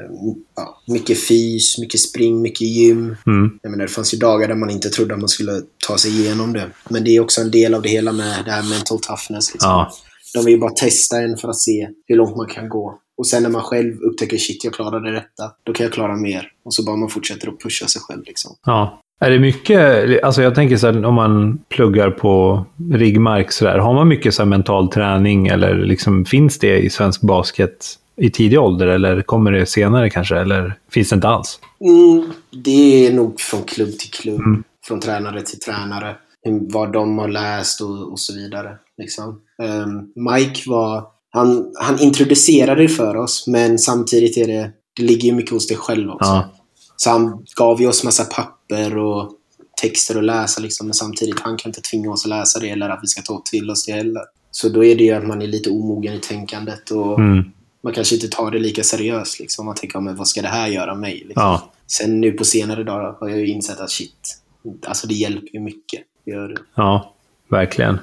Ja, 0.57 0.83
mycket 0.87 1.19
fys, 1.29 1.79
mycket 1.79 2.01
spring, 2.01 2.43
mycket 2.43 2.61
gym. 2.69 3.17
Mm. 3.27 3.59
Jag 3.63 3.71
menar, 3.71 3.85
det 3.85 3.91
fanns 3.91 4.15
ju 4.15 4.19
dagar 4.19 4.49
där 4.49 4.55
man 4.55 4.71
inte 4.71 4.89
trodde 4.89 5.15
att 5.15 5.21
man 5.21 5.29
skulle 5.29 5.63
ta 5.89 5.99
sig 5.99 6.11
igenom 6.21 6.53
det. 6.53 6.71
Men 6.89 7.05
det 7.05 7.11
är 7.17 7.21
också 7.21 7.41
en 7.41 7.51
del 7.51 7.75
av 7.75 7.83
det 7.83 7.89
hela 7.89 8.13
med 8.13 8.45
det 8.45 8.51
här 8.51 8.63
mental 8.63 8.99
toughness. 9.01 9.53
Liksom. 9.53 9.71
Ja. 9.71 9.93
De 10.35 10.45
vill 10.45 10.55
ju 10.55 10.61
bara 10.61 10.71
testa 10.71 11.23
en 11.23 11.37
för 11.37 11.49
att 11.49 11.57
se 11.59 11.89
hur 12.07 12.17
långt 12.17 12.37
man 12.37 12.47
kan 12.49 12.69
gå. 12.69 12.99
Och 13.17 13.27
sen 13.27 13.43
när 13.43 13.51
man 13.51 13.63
själv 13.63 14.01
upptäcker 14.01 14.37
shit, 14.39 14.65
jag 14.65 14.73
klarade 14.75 15.13
detta. 15.13 15.53
Då 15.65 15.73
kan 15.73 15.85
jag 15.85 15.93
klara 15.93 16.17
mer. 16.17 16.49
Och 16.65 16.75
så 16.75 16.83
bara 16.85 16.97
man 16.97 17.09
fortsätter 17.11 17.49
att 17.49 17.61
pusha 17.61 17.87
sig 17.87 18.03
själv. 18.03 18.23
Liksom. 18.27 18.57
Ja. 18.65 19.01
Är 19.21 19.31
det 19.31 19.39
mycket, 19.39 20.23
alltså 20.25 20.43
jag 20.43 20.55
tänker 20.55 20.77
så 20.77 20.87
här, 20.87 21.05
om 21.05 21.15
man 21.15 21.59
pluggar 21.69 22.11
på 22.11 22.65
riggmark 22.93 23.53
så 23.53 23.65
där, 23.65 23.79
har 23.79 23.95
man 23.95 24.09
mycket 24.09 24.35
så 24.35 24.43
här 24.43 24.49
mental 24.49 24.89
träning 24.89 25.47
eller 25.47 25.75
liksom, 25.75 26.25
finns 26.25 26.59
det 26.59 26.79
i 26.79 26.91
svensk 26.91 27.21
basket 27.21 27.99
i 28.17 28.31
tidig 28.31 28.61
ålder 28.61 28.87
eller 28.87 29.23
kommer 29.23 29.53
det 29.53 29.67
senare 29.67 30.11
kanske? 30.11 30.37
Eller 30.37 30.79
finns 30.91 31.09
det 31.09 31.15
inte 31.15 31.29
alls? 31.29 31.61
Mm, 31.81 32.31
det 32.65 33.07
är 33.07 33.13
nog 33.13 33.41
från 33.41 33.63
klubb 33.63 33.99
till 33.99 34.11
klubb. 34.11 34.41
Från 34.87 35.01
tränare 35.01 35.43
till 35.43 35.61
tränare. 35.61 36.17
Vad 36.61 36.93
de 36.93 37.19
har 37.19 37.29
läst 37.29 37.81
och, 37.81 38.13
och 38.13 38.21
så 38.21 38.35
vidare. 38.35 38.77
Liksom. 38.99 39.41
Ehm, 39.63 40.33
Mike 40.33 40.71
var... 40.71 41.05
Han, 41.31 41.73
han 41.81 41.99
introducerade 41.99 42.83
det 42.83 42.89
för 42.89 43.17
oss, 43.17 43.47
men 43.47 43.79
samtidigt 43.79 44.37
är 44.37 44.47
det... 44.47 44.71
Det 44.97 45.03
ligger 45.03 45.29
ju 45.29 45.35
mycket 45.35 45.53
hos 45.53 45.69
dig 45.69 45.77
själv 45.77 46.11
också. 46.11 46.31
Ja. 46.31 46.51
Så 46.97 47.11
han 47.11 47.45
gav 47.57 47.81
ju 47.81 47.89
oss 47.89 48.05
massa 48.05 48.25
papper 48.25 48.54
och 48.99 49.33
texter 49.81 50.19
att 50.19 50.25
läsa, 50.25 50.61
liksom, 50.61 50.87
men 50.87 50.95
samtidigt 50.95 51.41
han 51.41 51.57
kan 51.57 51.69
inte 51.71 51.81
tvinga 51.81 52.11
oss 52.11 52.25
att 52.25 52.29
läsa 52.31 52.59
det 52.61 52.71
eller 52.71 52.89
att 52.91 53.01
vi 53.03 53.07
ska 53.07 53.23
ta 53.23 53.43
till 53.51 53.71
oss 53.71 53.87
det 53.87 53.93
heller. 53.93 54.23
Så 54.51 54.69
då 54.69 54.85
är 54.85 54.97
det 54.97 55.05
ju 55.05 55.13
att 55.13 55.27
man 55.27 55.43
är 55.43 55.47
lite 55.47 55.71
omogen 55.71 56.15
i 56.15 56.19
tänkandet 56.21 56.91
och 56.91 57.19
Mm. 57.19 57.45
man 57.83 57.93
kanske 57.93 58.15
inte 58.15 58.29
tar 58.29 58.51
det 58.51 58.59
lika 58.59 58.83
seriöst. 58.83 59.41
Liksom. 59.41 59.67
Man 59.67 59.75
tänker, 59.75 60.01
men 60.01 60.17
vad 60.17 60.29
ska 60.29 60.43
det 60.43 60.49
här 60.49 60.69
göra 60.69 60.95
mig? 60.95 61.15
Liksom. 61.15 61.43
Ja. 61.43 61.71
Sen 61.87 62.21
nu 62.21 62.33
på 62.33 62.45
senare 62.45 62.85
dagar 62.85 63.17
har 63.21 63.29
jag 63.29 63.39
ju 63.39 63.47
insett 63.47 63.81
att 63.81 63.91
shit, 63.91 64.39
alltså 64.87 65.07
det 65.07 65.15
hjälper 65.15 65.55
ju 65.55 65.61
mycket. 65.61 66.03
Det 66.25 66.31
Gör 66.31 66.49
det. 66.49 66.57
Ja, 66.75 67.15
verkligen. 67.49 67.99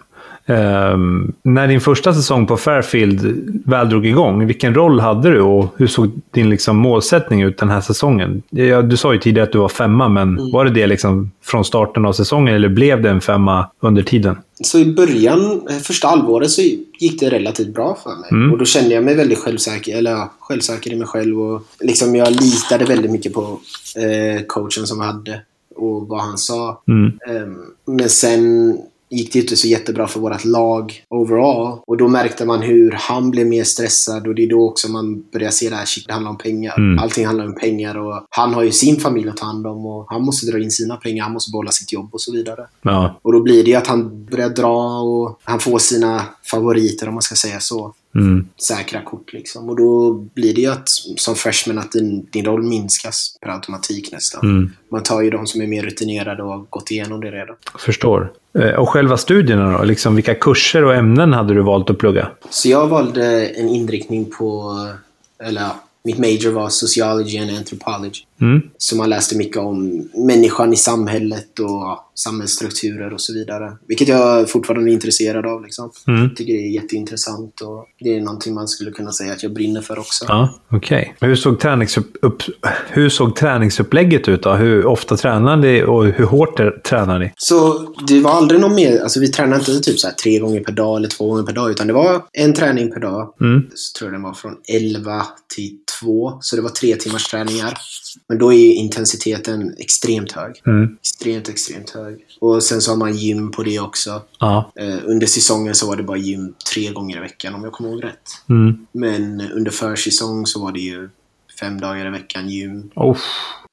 Ehm, 0.51 1.31
när 1.43 1.67
din 1.67 1.81
första 1.81 2.13
säsong 2.13 2.47
på 2.47 2.57
Fairfield 2.57 3.51
väl 3.65 3.89
drog 3.89 4.05
igång, 4.05 4.47
vilken 4.47 4.73
roll 4.73 4.99
hade 4.99 5.29
du 5.29 5.41
och 5.41 5.75
hur 5.77 5.87
såg 5.87 6.11
din 6.31 6.49
liksom, 6.49 6.77
målsättning 6.77 7.41
ut 7.41 7.57
den 7.57 7.69
här 7.69 7.81
säsongen? 7.81 8.41
Ja, 8.49 8.81
Du 8.81 8.97
sa 8.97 9.13
ju 9.13 9.19
tidigare 9.19 9.47
att 9.47 9.53
du 9.53 9.59
var 9.59 9.69
femma, 9.69 10.09
men 10.09 10.51
var 10.51 10.65
det 10.65 10.71
det 10.71 10.87
liksom 10.87 11.31
från 11.43 11.65
starten 11.65 12.05
av 12.05 12.13
säsongen 12.13 12.55
eller 12.55 12.69
blev 12.69 13.01
det 13.01 13.09
en 13.09 13.21
femma 13.21 13.67
under 13.79 14.03
tiden? 14.03 14.37
Så 14.63 14.79
i 14.79 14.93
början, 14.93 15.61
eh, 15.69 15.75
första 15.75 16.07
halvåret, 16.07 16.51
så 16.51 16.61
gick 16.99 17.19
det 17.19 17.29
relativt 17.29 17.73
bra 17.73 17.97
för 18.03 18.09
mig. 18.09 18.29
Mm. 18.31 18.51
Och 18.51 18.57
då 18.57 18.65
kände 18.65 18.95
jag 18.95 19.03
mig 19.03 19.15
väldigt 19.15 19.39
självsäker, 19.39 19.97
eller 19.97 20.11
ja, 20.11 20.31
självsäker 20.39 20.91
i 20.93 20.95
mig 20.95 21.07
själv. 21.07 21.41
Och 21.41 21.61
liksom 21.79 22.15
jag 22.15 22.31
litade 22.31 22.85
väldigt 22.85 23.11
mycket 23.11 23.33
på 23.33 23.59
eh, 23.95 24.41
coachen 24.47 24.87
som 24.87 24.99
jag 24.99 25.05
hade 25.05 25.41
och 25.75 26.07
vad 26.07 26.21
han 26.21 26.37
sa. 26.37 26.81
Mm. 26.87 27.11
Ehm, 27.29 27.57
men 27.85 28.09
sen 28.09 28.77
gick 29.11 29.33
det 29.33 29.39
inte 29.39 29.57
så 29.57 29.67
jättebra 29.67 30.07
för 30.07 30.19
vårt 30.19 30.45
lag 30.45 31.03
overall. 31.09 31.79
Och 31.87 31.97
då 31.97 32.07
märkte 32.07 32.45
man 32.45 32.61
hur 32.61 32.91
han 32.91 33.31
blev 33.31 33.47
mer 33.47 33.63
stressad 33.63 34.27
och 34.27 34.35
det 34.35 34.43
är 34.43 34.49
då 34.49 34.69
också 34.69 34.91
man 34.91 35.23
börjar 35.33 35.49
se 35.49 35.69
det 35.69 35.75
här, 35.75 35.85
shit, 35.85 36.07
det 36.07 36.13
handlar 36.13 36.31
om 36.31 36.37
pengar. 36.37 36.77
Mm. 36.77 36.99
Allting 36.99 37.25
handlar 37.25 37.45
om 37.45 37.55
pengar 37.55 37.97
och 37.97 38.25
han 38.29 38.53
har 38.53 38.63
ju 38.63 38.71
sin 38.71 38.99
familj 38.99 39.29
att 39.29 39.37
ta 39.37 39.45
hand 39.45 39.67
om 39.67 39.85
och 39.85 40.05
han 40.09 40.21
måste 40.21 40.51
dra 40.51 40.59
in 40.59 40.71
sina 40.71 40.95
pengar, 40.95 41.23
han 41.23 41.33
måste 41.33 41.51
behålla 41.51 41.71
sitt 41.71 41.93
jobb 41.93 42.09
och 42.11 42.21
så 42.21 42.31
vidare. 42.31 42.67
Ja. 42.81 43.19
Och 43.21 43.33
då 43.33 43.41
blir 43.41 43.63
det 43.63 43.69
ju 43.69 43.75
att 43.75 43.87
han 43.87 44.25
börjar 44.25 44.49
dra 44.49 44.99
och 45.01 45.39
han 45.43 45.59
får 45.59 45.79
sina 45.79 46.21
favoriter 46.51 47.07
om 47.07 47.13
man 47.13 47.21
ska 47.21 47.35
säga 47.35 47.59
så. 47.59 47.93
Mm. 48.15 48.47
Säkra 48.67 49.01
kort 49.01 49.33
liksom. 49.33 49.69
Och 49.69 49.75
då 49.75 50.13
blir 50.13 50.53
det 50.55 50.61
ju 50.61 50.71
att 50.71 50.89
som 51.15 51.35
freshman 51.35 51.77
att 51.77 51.91
din, 51.91 52.27
din 52.31 52.45
roll 52.45 52.63
minskas 52.63 53.37
per 53.41 53.49
automatik 53.49 54.11
nästan. 54.11 54.41
Mm. 54.43 54.71
Man 54.91 55.03
tar 55.03 55.21
ju 55.21 55.29
de 55.29 55.47
som 55.47 55.61
är 55.61 55.67
mer 55.67 55.83
rutinerade 55.83 56.43
och 56.43 56.49
har 56.49 56.65
gått 56.69 56.91
igenom 56.91 57.21
det 57.21 57.31
redan. 57.31 57.55
Förstår. 57.79 58.31
Eh, 58.59 58.69
Och 58.69 58.89
själva 58.89 59.17
studierna 59.17 59.77
då? 59.77 59.83
Liksom, 59.83 60.15
vilka 60.15 60.35
kurser 60.35 60.83
och 60.83 60.95
ämnen 60.95 61.33
hade 61.33 61.53
du 61.53 61.61
valt 61.61 61.89
att 61.89 61.97
plugga? 61.97 62.27
Så 62.49 62.69
jag 62.69 62.87
valde 62.87 63.47
en 63.47 63.69
inriktning 63.69 64.25
på, 64.37 64.75
eller 65.43 65.61
ja, 65.61 65.83
mitt 66.03 66.17
major 66.17 66.51
var 66.51 66.69
sociology 66.69 67.37
and 67.37 67.51
anthropology. 67.51 68.21
Mm. 68.41 68.61
Så 68.77 68.95
man 68.95 69.09
läste 69.09 69.37
mycket 69.37 69.57
om 69.57 70.09
människan 70.13 70.73
i 70.73 70.75
samhället 70.75 71.59
och 71.59 71.65
ja, 71.65 72.11
samhällsstrukturer 72.15 73.13
och 73.13 73.21
så 73.21 73.33
vidare. 73.33 73.77
Vilket 73.87 74.07
jag 74.07 74.49
fortfarande 74.49 74.91
är 74.91 74.93
intresserad 74.93 75.45
av. 75.45 75.63
Liksom. 75.63 75.91
Mm. 76.07 76.23
Jag 76.23 76.35
tycker 76.35 76.53
det 76.53 76.59
är 76.59 76.71
jätteintressant 76.71 77.61
och 77.61 77.85
det 77.99 78.15
är 78.15 78.21
någonting 78.21 78.53
man 78.53 78.67
skulle 78.67 78.91
kunna 78.91 79.11
säga 79.11 79.33
att 79.33 79.43
jag 79.43 79.53
brinner 79.53 79.81
för 79.81 79.99
också. 79.99 80.25
Ja, 80.27 80.59
okej. 80.69 81.15
Hur, 81.19 81.35
såg 81.35 81.59
träningsupp, 81.59 82.17
upp, 82.21 82.43
hur 82.89 83.09
såg 83.09 83.35
träningsupplägget 83.35 84.27
ut 84.27 84.43
då? 84.43 84.53
Hur 84.53 84.85
ofta 84.85 85.17
tränade 85.17 85.61
ni 85.61 85.83
och 85.83 86.05
hur 86.05 86.25
hårt 86.25 86.83
tränade 86.83 87.19
ni? 87.19 87.31
Så 87.37 87.87
det 88.07 88.19
var 88.19 88.31
aldrig 88.31 88.61
någon 88.61 88.75
mer, 88.75 89.01
alltså 89.01 89.19
vi 89.19 89.27
tränade 89.27 89.59
inte 89.59 89.79
typ 89.79 89.99
så 89.99 90.07
tre 90.23 90.39
gånger 90.39 90.63
per 90.63 90.73
dag 90.73 90.97
eller 90.97 91.07
två 91.07 91.27
gånger 91.29 91.43
per 91.43 91.53
dag, 91.53 91.71
utan 91.71 91.87
det 91.87 91.93
var 91.93 92.23
en 92.33 92.53
träning 92.53 92.91
per 92.91 92.99
dag. 92.99 93.33
Mm. 93.41 93.67
Så 93.75 93.97
tror 93.97 94.07
jag 94.07 94.15
den 94.15 94.23
var 94.23 94.33
från 94.33 94.55
11 94.67 95.25
till 95.55 95.77
2, 95.99 96.37
så 96.41 96.55
det 96.55 96.61
var 96.61 96.69
tre 96.69 96.95
timmars 96.95 97.27
träningar. 97.27 97.77
Men 98.27 98.37
då 98.37 98.53
är 98.53 98.57
ju 98.57 98.73
intensiteten 98.73 99.75
extremt 99.77 100.31
hög. 100.31 100.61
Mm. 100.67 100.97
Extremt, 101.01 101.49
extremt 101.49 101.89
hög. 101.89 102.25
Och 102.39 102.63
sen 102.63 102.81
så 102.81 102.91
har 102.91 102.97
man 102.97 103.17
gym 103.17 103.51
på 103.51 103.63
det 103.63 103.79
också. 103.79 104.21
Ja. 104.39 104.71
Eh, 104.75 104.97
under 105.03 105.27
säsongen 105.27 105.75
så 105.75 105.87
var 105.87 105.95
det 105.95 106.03
bara 106.03 106.17
gym 106.17 106.53
tre 106.73 106.89
gånger 106.89 107.17
i 107.17 107.19
veckan 107.19 107.55
om 107.55 107.63
jag 107.63 107.73
kommer 107.73 107.89
ihåg 107.89 108.03
rätt. 108.03 108.29
Mm. 108.49 108.87
Men 108.91 109.41
under 109.51 109.71
försäsong 109.71 110.45
så 110.45 110.61
var 110.61 110.71
det 110.71 110.79
ju 110.79 111.09
fem 111.59 111.81
dagar 111.81 112.07
i 112.07 112.09
veckan 112.09 112.49
gym. 112.49 112.91
Oh. 112.95 113.17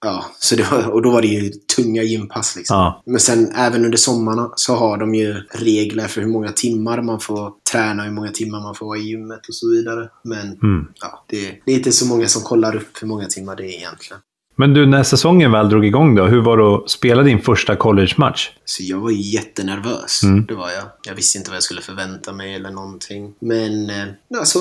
Ja, 0.05 0.25
så 0.39 0.57
var, 0.71 0.91
och 0.91 1.03
då 1.03 1.11
var 1.11 1.23
det 1.23 1.29
ju 1.29 1.51
tunga 1.77 2.03
gympass 2.03 2.57
liksom. 2.57 2.77
Ja. 2.77 3.03
Men 3.07 3.21
sen 3.21 3.53
även 3.55 3.85
under 3.85 3.99
sommarna 3.99 4.51
så 4.57 4.75
har 4.75 4.99
de 4.99 5.15
ju 5.15 5.35
regler 5.51 6.09
för 6.09 6.21
hur 6.21 6.29
många 6.29 6.53
timmar 6.53 7.03
man 7.03 7.21
får 7.21 7.53
träna, 7.73 8.03
hur 8.03 8.13
många 8.13 8.31
timmar 8.31 8.61
man 8.61 8.75
får 8.75 8.87
vara 8.87 8.99
i 8.99 9.03
gymmet 9.03 9.49
och 9.49 9.55
så 9.55 9.71
vidare. 9.71 10.09
Men 10.25 10.47
Mm. 10.47 10.87
ja, 11.01 11.25
det, 11.27 11.55
det 11.67 11.73
är 11.73 11.77
inte 11.77 11.93
så 11.93 12.07
många 12.07 12.29
som 12.29 12.43
kollar 12.43 12.77
upp 12.77 13.03
hur 13.03 13.07
många 13.09 13.27
timmar 13.27 13.57
det 13.57 13.63
är 13.65 13.77
egentligen. 13.77 14.21
Men 14.57 14.75
du, 14.75 14.87
när 14.87 15.03
säsongen 15.03 15.53
väl 15.53 15.69
drog 15.69 15.85
igång 15.87 16.15
då, 16.15 16.25
hur 16.27 16.41
var 16.41 16.57
det 16.57 16.75
att 16.85 16.91
spela 16.91 17.23
din 17.23 17.41
första 17.43 17.77
college-match? 17.77 18.51
Så 18.65 18.83
jag 18.83 18.99
var 18.99 19.11
jättenervös. 19.11 20.23
Mm. 20.23 20.47
Det 20.47 20.55
var 20.55 20.71
jag. 20.71 20.85
Jag 21.07 21.15
visste 21.15 21.39
inte 21.39 21.51
vad 21.51 21.57
jag 21.57 21.63
skulle 21.63 21.81
förvänta 21.81 22.33
mig 22.33 22.55
eller 22.55 22.71
någonting. 22.71 23.35
Men 23.39 23.91
eh, 23.91 24.07
alltså, 24.39 24.59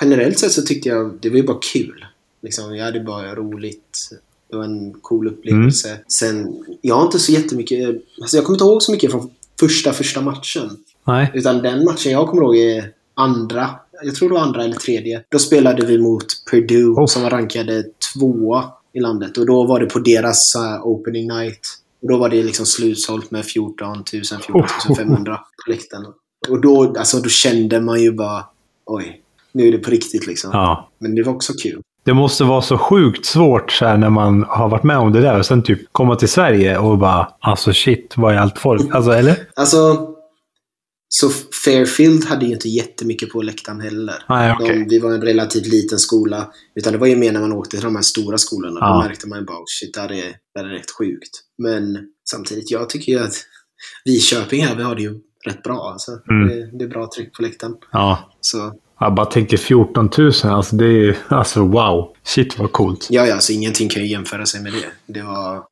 generellt 0.00 0.38
sett 0.38 0.52
så 0.52 0.62
tyckte 0.62 0.88
jag 0.88 1.18
det 1.22 1.30
var 1.30 1.36
ju 1.36 1.42
bara 1.46 1.58
kul. 1.72 2.04
Liksom, 2.42 2.76
jag 2.76 2.84
hade 2.84 3.00
bara 3.00 3.34
roligt. 3.34 4.10
Det 4.50 4.56
var 4.56 4.64
en 4.64 4.92
cool 4.92 5.28
upplevelse. 5.28 5.88
Mm. 5.88 6.02
Sen, 6.08 6.64
jag 6.82 6.94
har 6.94 7.02
inte 7.04 7.18
så 7.18 7.32
jättemycket... 7.32 7.88
Alltså 8.20 8.36
jag 8.36 8.44
kommer 8.44 8.54
inte 8.56 8.64
ihåg 8.64 8.82
så 8.82 8.92
mycket 8.92 9.10
från 9.10 9.30
första, 9.60 9.92
första 9.92 10.20
matchen. 10.20 10.70
Nej. 11.06 11.30
Utan 11.34 11.62
den 11.62 11.84
matchen 11.84 12.12
jag 12.12 12.28
kommer 12.28 12.42
ihåg 12.42 12.56
är 12.56 12.90
andra. 13.14 13.70
Jag 14.02 14.14
tror 14.14 14.28
det 14.28 14.34
var 14.34 14.42
andra 14.42 14.64
eller 14.64 14.76
tredje. 14.76 15.22
Då 15.28 15.38
spelade 15.38 15.86
vi 15.86 15.98
mot 15.98 16.26
Purdue 16.50 16.94
Oh. 17.02 17.06
som 17.06 17.22
var 17.22 17.30
rankade 17.30 17.84
tvåa 18.14 18.64
i 18.92 19.00
landet. 19.00 19.38
Och 19.38 19.46
då 19.46 19.66
var 19.66 19.80
det 19.80 19.86
på 19.86 19.98
deras 19.98 20.56
uh, 20.56 20.86
opening 20.86 21.28
night. 21.28 21.60
Och 22.02 22.08
då 22.08 22.16
var 22.16 22.28
det 22.28 22.42
liksom 22.42 22.66
slutsålt 22.66 23.30
med 23.30 23.44
14 23.44 23.96
000, 23.96 24.04
14 24.46 24.96
500 24.96 25.36
på 25.36 25.70
läktarna. 25.70 26.08
Och 26.48 26.60
då, 26.60 26.94
alltså, 26.98 27.20
då 27.20 27.28
kände 27.28 27.80
man 27.80 28.02
ju 28.02 28.12
bara 28.12 28.44
oj, 28.86 29.22
nu 29.52 29.68
är 29.68 29.72
det 29.72 29.78
på 29.78 29.90
riktigt 29.90 30.26
liksom. 30.26 30.50
Ja. 30.52 30.90
Men 30.98 31.14
det 31.14 31.22
var 31.22 31.34
också 31.34 31.52
kul. 31.52 31.82
Det 32.08 32.14
måste 32.14 32.44
vara 32.44 32.62
så 32.62 32.78
sjukt 32.78 33.26
svårt 33.26 33.72
så 33.72 33.84
här, 33.84 33.96
när 33.96 34.10
man 34.10 34.42
har 34.42 34.68
varit 34.68 34.82
med 34.82 34.98
om 34.98 35.12
det 35.12 35.20
där 35.20 35.38
och 35.38 35.46
sen 35.46 35.62
typ 35.62 35.92
komma 35.92 36.16
till 36.16 36.28
Sverige 36.28 36.78
och 36.78 36.98
bara 36.98 37.28
alltså 37.40 37.72
shit, 37.72 38.14
vad 38.16 38.34
är 38.34 38.38
allt 38.38 38.58
folk? 38.58 38.94
Alltså 38.94 39.10
eller? 39.10 39.36
Alltså, 39.56 40.08
så 41.08 41.30
Fairfield 41.64 42.24
hade 42.24 42.46
ju 42.46 42.52
inte 42.52 42.68
jättemycket 42.68 43.30
på 43.30 43.42
läktaren 43.42 43.80
heller. 43.80 44.14
Nej, 44.28 44.54
okej. 44.60 44.78
de, 44.78 44.84
vi 44.84 44.98
var 44.98 45.12
en 45.12 45.22
relativt 45.22 45.66
liten 45.66 45.98
skola. 45.98 46.52
Utan 46.74 46.92
det 46.92 46.98
var 46.98 47.06
ju 47.06 47.16
mer 47.16 47.32
när 47.32 47.40
man 47.40 47.52
åkte 47.52 47.76
till 47.76 47.84
de 47.84 47.96
här 47.96 48.02
stora 48.02 48.38
skolorna. 48.38 48.78
Ja. 48.80 48.92
Då 48.92 49.08
märkte 49.08 49.28
man 49.28 49.38
ju 49.38 49.44
bara, 49.44 49.58
oh, 49.58 49.64
shit, 49.66 49.94
det 49.94 50.00
här, 50.00 50.12
är, 50.12 50.32
det 50.54 50.60
här 50.60 50.64
är 50.64 50.70
rätt 50.70 50.90
sjukt. 50.98 51.40
Men 51.58 51.98
samtidigt, 52.30 52.70
jag 52.70 52.90
tycker 52.90 53.12
ju 53.12 53.18
att 53.18 53.34
vi 54.04 54.16
i 54.16 54.20
Köping 54.20 54.64
här, 54.64 54.76
vi 54.76 54.82
har 54.82 54.94
det 54.94 55.02
ju 55.02 55.20
rätt 55.46 55.62
bra. 55.62 55.90
Alltså. 55.92 56.12
Mm. 56.30 56.48
Det, 56.48 56.78
det 56.78 56.84
är 56.84 56.88
bra 56.88 57.08
tryck 57.16 57.36
på 57.36 57.42
läktaren. 57.42 57.74
Ja. 57.92 58.30
Så, 58.40 58.72
Jag 59.00 59.14
bara 59.14 59.26
tänker 59.26 59.56
14 59.56 60.10
000, 60.18 60.32
alltså 60.42 60.76
det 60.76 60.86
är 61.08 61.16
alltså 61.28 61.64
wow. 61.64 62.08
Shit 62.24 62.58
vad 62.58 62.72
coolt. 62.72 63.06
ja, 63.10 63.26
ja, 63.26 63.34
alltså 63.34 63.52
ingenting 63.52 63.88
kan 63.88 64.02
ju 64.02 64.08
jämföra 64.08 64.46
sig 64.46 64.62
med 64.62 64.72
det. 64.72 65.12
Det 65.12 65.22
var, 65.22 65.62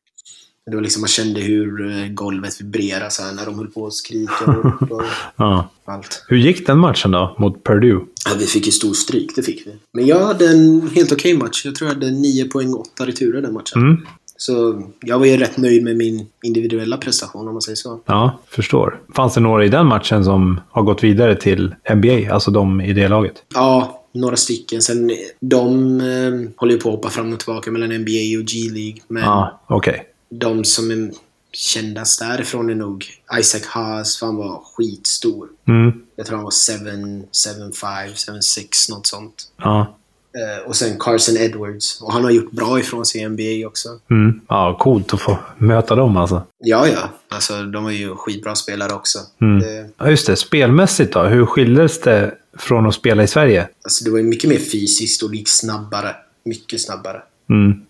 det 0.70 0.74
var 0.76 0.82
liksom, 0.82 1.00
man 1.02 1.08
kände 1.08 1.40
hur 1.40 1.90
eh, 2.02 2.08
golvet 2.08 2.60
vibrerade 2.60 3.10
så 3.10 3.22
här, 3.22 3.32
när 3.32 3.46
de 3.46 3.58
höll 3.58 3.66
på 3.70 3.86
att 3.86 3.92
skrika 3.94 4.44
och, 4.46 4.82
och 4.92 5.02
Ja. 5.36 5.68
allt. 5.84 6.24
Hur 6.28 6.36
gick 6.36 6.66
den 6.66 6.78
matchen 6.78 7.10
då, 7.10 7.36
mot 7.38 7.64
Purdue? 7.64 8.00
Ja, 8.26 8.30
vi 8.38 8.46
fick 8.46 8.66
ju 8.66 8.72
stor 8.72 8.94
stryk, 8.94 9.32
det 9.36 9.42
fick 9.42 9.66
vi. 9.66 9.72
Men 9.92 10.06
jag 10.06 10.24
hade 10.26 10.48
en 10.48 10.90
helt 10.94 11.12
okej 11.12 11.36
match. 11.36 11.62
Jag 11.64 11.74
tror 11.74 11.88
jag 11.90 11.94
hade 11.94 12.10
9 12.10 12.44
poäng 12.48 12.74
och 12.74 12.80
8 12.80 13.06
returer 13.06 13.42
den 13.42 13.52
matchen. 13.54 13.82
Mm. 13.82 14.06
Så 14.38 14.82
jag 15.00 15.18
var 15.18 15.26
ju 15.26 15.36
rätt 15.36 15.56
nöjd 15.56 15.82
med 15.84 15.96
min 15.96 16.26
individuella 16.42 16.96
prestation 16.96 17.48
om 17.48 17.54
man 17.54 17.62
säger 17.62 17.76
så. 17.76 18.00
Ja, 18.06 18.38
förstår. 18.48 19.00
Fanns 19.14 19.34
det 19.34 19.40
några 19.40 19.64
i 19.64 19.68
den 19.68 19.86
matchen 19.86 20.24
som 20.24 20.60
har 20.70 20.82
gått 20.82 21.04
vidare 21.04 21.36
till 21.36 21.74
NBA, 21.94 22.34
alltså 22.34 22.50
de 22.50 22.80
i 22.80 22.92
det 22.92 23.08
laget? 23.08 23.34
Ja, 23.54 24.02
några 24.12 24.36
stycken. 24.36 24.82
Sen 24.82 25.10
de 25.40 26.00
eh, 26.00 26.50
håller 26.56 26.72
ju 26.72 26.78
på 26.80 26.88
att 26.88 26.94
hoppa 26.94 27.10
fram 27.10 27.32
och 27.32 27.38
tillbaka 27.38 27.70
mellan 27.70 27.88
NBA 27.88 28.38
och 28.40 28.44
G-League. 28.44 29.00
Men 29.08 29.22
Ja, 29.22 29.60
okej. 29.66 30.06
de 30.30 30.64
som 30.64 30.90
är 30.90 31.10
kändast 31.52 32.18
därifrån 32.20 32.70
är 32.70 32.74
nog 32.74 33.04
Isaac 33.40 33.62
Haas, 33.66 34.18
för 34.18 34.26
han 34.26 34.36
var 34.36 34.60
skitstor. 34.76 35.48
Mm. 35.68 35.92
Jag 36.16 36.26
tror 36.26 36.36
han 36.36 36.44
var 36.44 36.50
7, 36.50 37.26
7'5, 37.32 38.12
7'6, 38.14 38.90
något 38.90 39.06
sånt. 39.06 39.34
Ja. 39.56 39.96
Eh, 40.36 40.68
och 40.68 40.76
sen 40.76 40.98
Carson 40.98 41.36
Edwards. 41.36 42.02
Och 42.02 42.12
han 42.12 42.24
har 42.24 42.30
gjort 42.30 42.50
bra 42.50 42.78
ifrån 42.78 43.06
sig 43.06 43.20
i 43.20 43.28
NBA 43.28 43.68
också. 43.68 43.88
Mm. 44.10 44.40
Ja, 44.48 44.76
coolt 44.80 45.14
att 45.14 45.20
få 45.20 45.38
möta 45.58 45.94
dem 45.94 46.16
alltså. 46.16 46.42
Ja, 46.58 46.88
ja. 46.88 47.10
Alltså, 47.28 47.62
de 47.62 47.86
är 47.86 47.90
ju 47.90 48.14
skitbra 48.14 48.54
spelare 48.54 48.92
också. 48.92 49.18
Mm. 49.40 49.60
Det, 49.60 49.90
Ja, 49.98 50.10
just 50.10 50.26
det. 50.26 50.36
Spelmässigt 50.36 51.12
då? 51.12 51.22
Hur 51.22 51.46
skildes 51.46 52.00
det 52.00 52.34
från 52.58 52.86
att 52.86 52.94
spela 52.94 53.22
i 53.22 53.26
Sverige? 53.26 53.68
alltså, 53.84 54.04
det 54.04 54.10
var 54.10 54.18
ju 54.18 54.24
mycket 54.24 54.50
mer 54.50 54.58
fysiskt 54.58 55.22
och 55.22 55.30
det 55.30 55.36
gick 55.36 55.48
snabbare. 55.48 56.16
Mycket 56.44 56.80
snabbare. 56.80 57.22
Mm. 57.50 57.80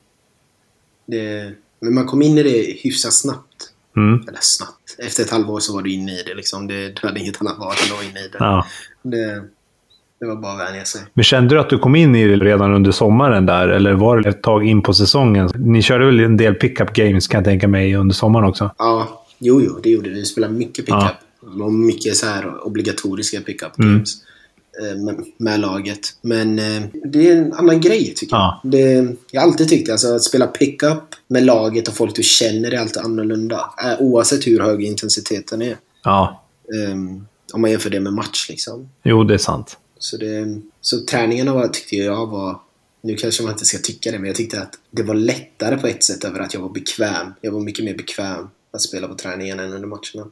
Det, 1.07 1.53
men 1.81 1.95
man 1.95 2.07
kom 2.07 2.23
in 2.23 2.39
i 2.39 2.43
det 2.43 2.77
hyfsat 2.83 3.13
snabbt. 3.13 3.73
Mm. 3.97 4.25
Eller 4.29 4.39
snabbt. 4.41 4.97
Efter 4.99 5.23
ett 5.23 5.31
halvår 5.31 5.61
så 5.61 5.75
var 5.75 5.83
du 5.83 5.93
inne 5.93 6.13
i 6.13 6.23
det. 6.23 6.35
Liksom. 6.35 6.67
det 6.67 6.89
du 6.89 7.07
hade 7.07 7.21
inget 7.21 7.41
annat 7.41 7.59
val 7.59 7.75
än 7.85 7.85
att 7.85 7.91
vara 7.91 8.05
inne 8.05 8.21
i 8.21 8.29
det. 8.29 8.39
Ja. 8.39 8.67
det. 9.03 9.45
Det 10.21 10.27
var 10.27 10.37
bara 10.37 10.53
att 10.53 10.71
vänja 10.71 10.85
sig. 10.85 11.01
Men 11.15 11.25
kände 11.25 11.55
du 11.55 11.61
att 11.61 11.71
du 11.71 11.79
kom 11.79 11.97
in 11.97 12.15
i 12.17 12.27
det 12.27 12.37
redan 12.37 12.75
under 12.75 12.91
sommaren 12.93 13.47
där? 13.47 13.69
Eller 13.69 13.93
var 13.93 14.21
det 14.21 14.29
ett 14.29 14.43
tag 14.43 14.67
in 14.67 14.83
på 14.83 14.95
säsongen? 14.95 15.51
Ni 15.55 15.83
körde 15.83 16.07
väl 16.07 16.21
en 16.21 16.37
del 16.37 16.55
pickup 16.55 16.93
games 16.93 17.27
kan 17.29 17.39
jag 17.39 17.45
tänka 17.45 17.69
mig 17.69 17.95
under 17.97 18.15
sommaren 18.15 18.45
också? 18.49 18.71
Ja, 18.79 19.25
jo, 19.39 19.61
jo, 19.63 19.79
det 19.83 19.91
gjorde 19.91 20.09
vi. 20.09 20.15
Vi 20.15 20.25
spelade 20.25 20.53
mycket 20.55 20.87
pickup. 20.87 21.03
Ja. 21.59 21.65
Och 21.65 21.73
mycket 21.73 22.17
så 22.17 22.27
här 22.27 22.67
obligatoriska 22.67 23.41
pickup 23.41 23.79
Mm. 23.79 23.93
games. 23.93 24.15
Med, 24.97 25.17
med 25.39 25.61
laget. 25.61 25.99
Men 26.23 26.59
eh, 26.59 26.83
det 27.05 27.31
är 27.31 27.37
en 27.37 27.53
annan 27.53 27.81
grej 27.81 28.13
tycker 28.17 28.37
Ja. 28.37 28.61
jag. 28.63 28.73
Det, 28.73 29.15
jag 29.31 29.41
har 29.41 29.49
alltid 29.49 29.69
tyckt 29.69 29.91
alltså, 29.91 30.15
att 30.15 30.23
spela 30.23 30.47
pickup 30.47 30.99
med 31.29 31.45
laget 31.45 31.89
och 31.89 31.95
folk 31.95 32.15
du 32.17 32.23
känner 32.23 32.75
är 32.75 32.79
alltid 32.79 32.99
annorlunda. 33.03 33.71
Eh, 33.85 34.01
Oavsett 34.01 34.47
hur 34.47 34.61
hög 34.61 34.83
intensiteten 34.85 35.63
är. 35.63 35.77
Ja. 36.05 36.43
Um, 36.93 37.27
om 37.53 37.61
man 37.61 37.71
jämför 37.71 37.91
det 37.91 38.01
med 38.01 38.13
match 38.13 38.47
liksom. 38.51 38.89
Jo, 39.05 39.25
det 39.25 39.35
är 39.35 39.39
sant. 39.39 39.77
Så, 39.99 40.17
det, 40.17 40.61
så 40.81 41.01
träningarna 41.01 41.55
var, 41.55 41.69
tyckte 41.69 41.97
jag 41.97 42.27
var... 42.27 42.61
Nu 43.03 43.15
kanske 43.15 43.43
man 43.43 43.53
inte 43.53 43.65
ska 43.65 43.79
tycka 43.79 44.11
det, 44.11 44.19
men 44.19 44.27
jag 44.27 44.37
tyckte 44.37 44.63
att 44.63 44.73
det 44.91 45.03
var 45.03 45.15
lättare 45.15 45.77
på 45.77 45.87
ett 45.87 46.05
sätt 46.05 46.25
över 46.25 46.41
att 46.41 46.55
jag 46.55 46.61
var 46.61 46.69
bekväm. 46.69 47.27
Jag 47.41 47.53
var 47.53 47.61
mycket 47.61 47.85
mer 47.85 47.97
bekväm 47.97 48.49
att 48.73 48.83
spela 48.83 49.09
på 49.09 49.15
träningen 49.15 49.61
än 49.61 49.73
under 49.73 49.89
matcherna. 49.89 50.31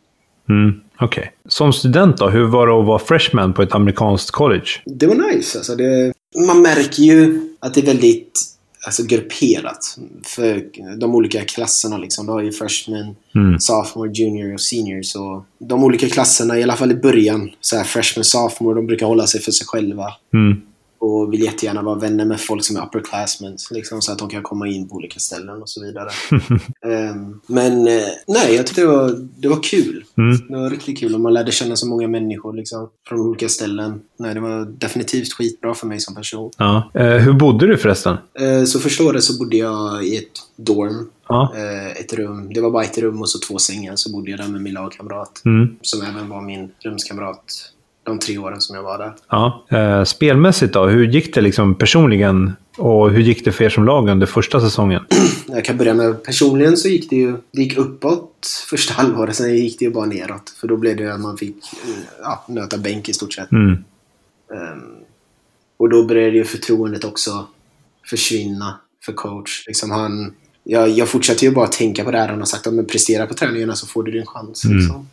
Mm. 0.49 0.81
Okej. 1.01 1.33
Som 1.49 1.73
student 1.73 2.17
då, 2.17 2.29
hur 2.29 2.47
var 2.47 2.67
det 2.67 2.73
att 2.73 2.87
vara 2.87 2.99
freshman 2.99 3.53
på 3.53 3.63
ett 3.63 3.75
amerikanskt 3.75 4.31
college? 4.31 4.69
Det 4.87 5.07
var 5.07 5.15
nice. 5.15 5.59
Alltså 5.59 5.77
det, 5.77 6.13
man 6.47 6.63
märker 6.63 7.03
ju 7.03 7.49
att 7.61 7.75
det 7.75 7.81
är 7.81 7.87
väldigt 7.87 8.41
alltså, 8.85 9.03
grupperat. 9.07 9.99
För 10.25 10.65
de 10.99 11.15
olika 11.15 11.45
klasserna. 11.45 11.99
Liksom. 11.99 12.27
Du 12.27 12.33
har 12.33 12.41
ju 12.43 12.53
freshman, 12.53 13.17
Mm. 13.35 13.61
sophomore, 13.61 14.13
junior 14.13 14.55
och 14.55 14.61
senior. 14.61 15.03
Så 15.03 15.45
de 15.59 15.85
olika 15.85 16.09
klasserna, 16.09 16.59
i 16.59 16.63
alla 16.63 16.77
fall 16.77 16.93
i 16.93 16.95
början, 16.95 17.51
så 17.61 17.77
här 17.77 17.85
freshman, 17.85 18.25
sophomore, 18.25 18.75
de 18.75 18.87
brukar 18.87 19.07
hålla 19.07 19.27
sig 19.27 19.41
för 19.41 19.53
sig 19.53 19.67
själva. 19.67 20.13
Mm. 20.35 20.61
Och 21.05 21.33
vill 21.33 21.43
jättegärna 21.43 21.83
vara 21.83 21.99
vänner 21.99 22.25
med 22.25 22.41
folk 22.41 22.65
som 22.65 22.77
är 22.77 22.87
upperclassmen. 22.87 23.57
Liksom, 23.71 24.03
så 24.03 24.13
att 24.13 24.19
de 24.19 24.29
kan 24.29 24.43
komma 24.43 24.69
in 24.69 24.89
på 24.89 24.95
olika 24.95 25.21
ställen 25.21 25.63
och 25.63 25.69
så 25.69 25.85
vidare. 25.85 26.11
Ehm, 26.87 27.41
men 27.47 27.87
eh, 27.87 28.05
nej, 28.27 28.55
jag 28.55 28.67
tyckte 28.67 28.81
det 28.81 28.87
var, 28.87 29.29
det 29.37 29.49
var 29.49 29.63
kul. 29.63 30.05
Mm. 30.19 30.37
Det 30.49 30.57
var 30.57 30.71
riktigt 30.71 30.99
kul 30.99 31.15
och 31.15 31.21
man 31.21 31.33
lärde 31.33 31.53
känna 31.53 31.77
så 31.77 31.87
många 31.87 32.09
människor 32.09 32.53
liksom, 32.53 32.89
från 33.09 33.21
olika 33.21 33.49
ställen. 33.49 34.01
Nej, 34.19 34.35
det 34.35 34.41
var 34.41 34.65
definitivt 34.65 35.33
skitbra 35.33 35.75
för 35.75 35.87
mig 35.87 36.01
som 36.01 36.15
person. 36.15 36.51
Ja. 36.59 36.91
Eh, 36.95 37.17
hur 37.17 37.33
bodde 37.33 37.67
du 37.67 37.77
förresten? 37.77 38.17
Eh, 38.41 38.65
så 38.65 38.81
första 38.81 39.05
året 39.05 39.25
så 39.25 39.39
bodde 39.39 39.57
jag 39.57 40.05
i 40.05 40.17
ett 40.17 40.39
dorm. 40.57 41.11
Ja. 41.29 41.55
Ett 41.97 42.13
rum. 42.13 42.53
Det 42.55 42.61
var 42.61 42.71
bara 42.71 42.85
ett 42.85 42.99
rum 42.99 43.21
och 43.21 43.29
så 43.29 43.39
två 43.49 43.59
sängar. 43.59 43.97
Så 43.97 44.13
bodde 44.13 44.31
jag 44.31 44.41
där 44.41 44.49
med 44.49 44.63
min 44.63 44.75
lagkamrat. 44.75 45.43
Mm. 45.45 45.77
Som 45.83 46.03
även 46.03 46.29
var 46.29 46.43
min 46.43 46.71
rumskamrat 46.85 47.74
de 48.05 48.19
tre 48.19 48.39
åren 48.39 48.61
som 48.61 48.77
jag 48.77 48.83
var 48.83 48.99
där. 48.99 49.15
ja. 49.31 49.65
Eh, 49.71 50.05
spelmässigt 50.05 50.73
då, 50.73 50.87
hur 50.87 51.07
gick 51.07 51.35
det 51.35 51.41
liksom 51.41 51.75
personligen? 51.75 52.53
Och 52.77 53.11
hur 53.11 53.21
gick 53.21 53.45
det 53.45 53.53
för 53.53 53.65
er 53.65 53.69
som 53.69 53.85
lag 53.85 54.09
under 54.09 54.27
första 54.27 54.61
säsongen? 54.61 55.05
Jag 55.47 55.65
kan 55.65 55.77
börja 55.77 55.95
med 55.95 56.23
personligen 56.23 56.77
så 56.77 56.89
gick 56.89 57.11
det 57.11 57.17
ju 57.17 57.37
det 57.53 57.63
gick 57.63 57.77
uppåt 57.77 58.47
första 58.71 58.95
halvåret. 59.03 59.37
Sen 59.37 59.57
gick 59.57 59.79
det 59.79 59.85
ju 59.85 59.91
bara 59.91 60.07
neråt. 60.07 60.51
För 60.61 60.69
då 60.69 60.77
blev 60.77 60.97
det 60.97 61.15
att 61.15 61.21
man 61.21 61.37
fick 61.37 61.57
eh, 61.57 61.91
ja, 62.23 62.45
nöta 62.49 62.79
bänk 62.79 63.09
i 63.09 63.13
stort 63.13 63.33
sett. 63.33 63.53
Mm. 63.53 63.73
Ehm, 64.53 64.83
och 65.77 65.89
då 65.89 66.05
började 66.05 66.37
ju 66.37 66.45
förtroendet 66.45 67.05
också 67.05 67.47
försvinna 68.11 68.81
för 69.05 69.13
coach. 69.13 69.65
Liksom 69.67 69.91
han, 69.91 70.35
jag, 70.65 70.89
jag 70.89 71.09
fortsatte 71.09 71.45
ju 71.45 71.51
bara 71.51 71.67
tänka 71.67 72.05
på 72.05 72.11
det 72.11 72.19
här. 72.19 72.29
Han 72.29 72.39
har 72.39 72.47
sagt 72.47 72.67
att 72.67 72.89
prestera 72.89 73.27
på 73.27 73.35
träningarna 73.35 73.75
så 73.75 73.87
får 73.87 74.03
du 74.03 74.13
din 74.13 74.27
chans. 74.27 74.65
Mm. 74.65 74.77
Liksom. 74.77 75.09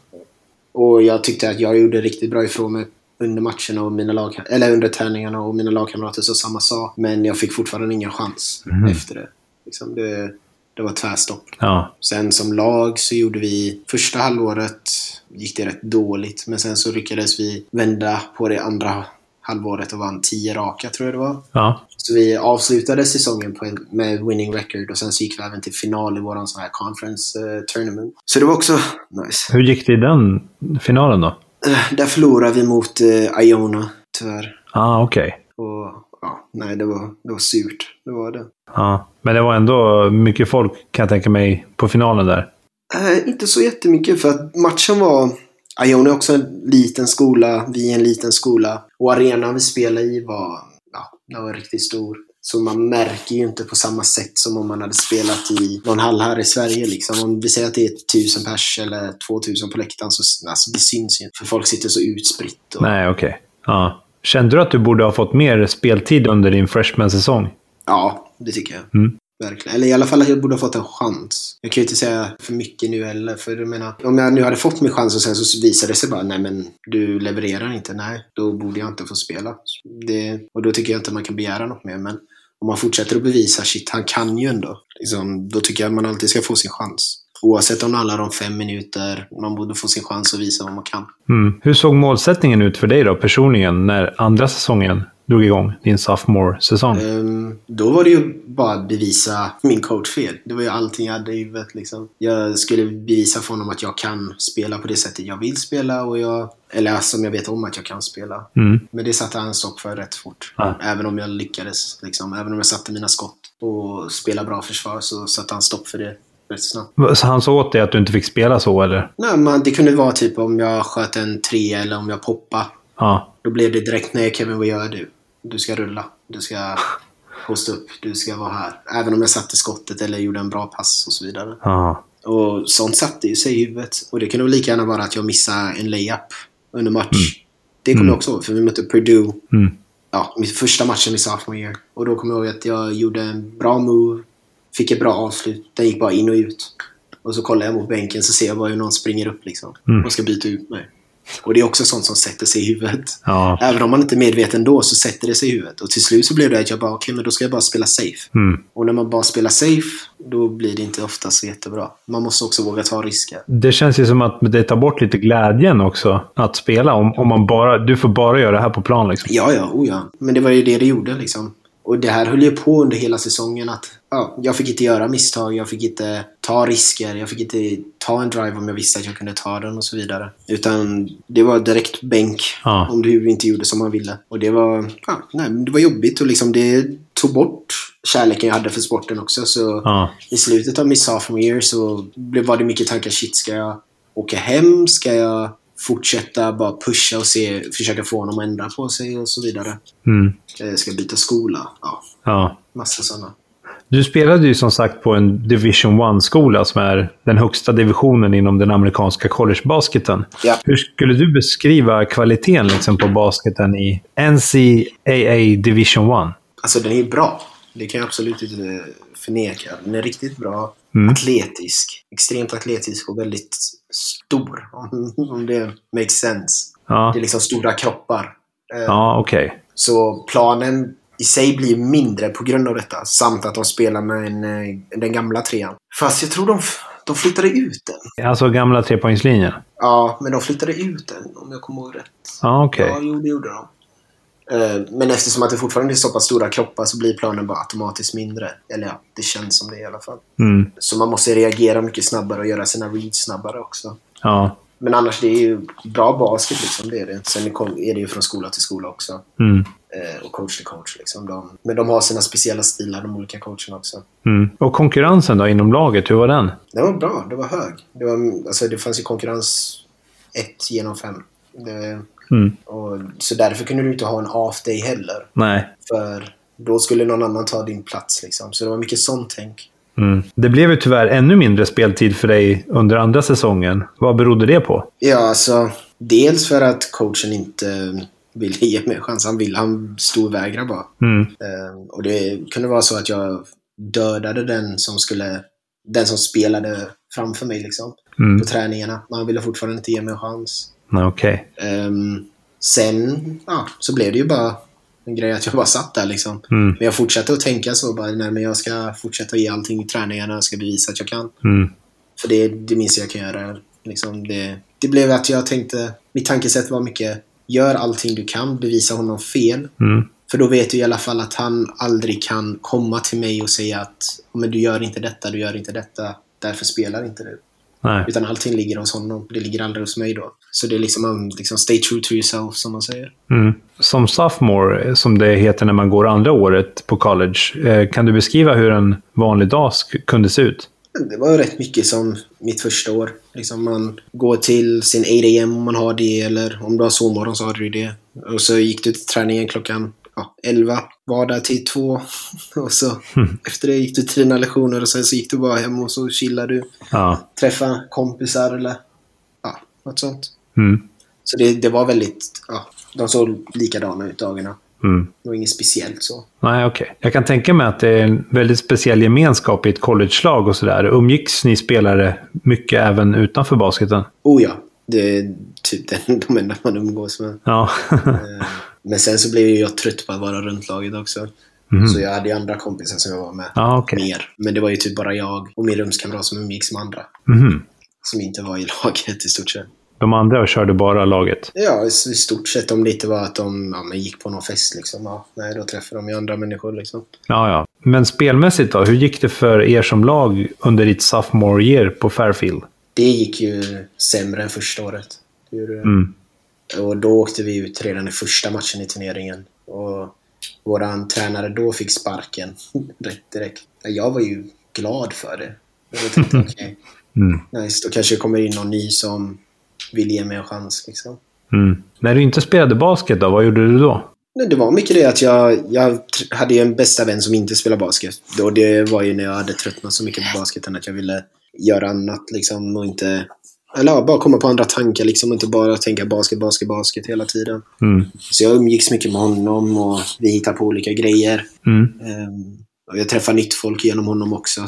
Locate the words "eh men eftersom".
244.52-245.44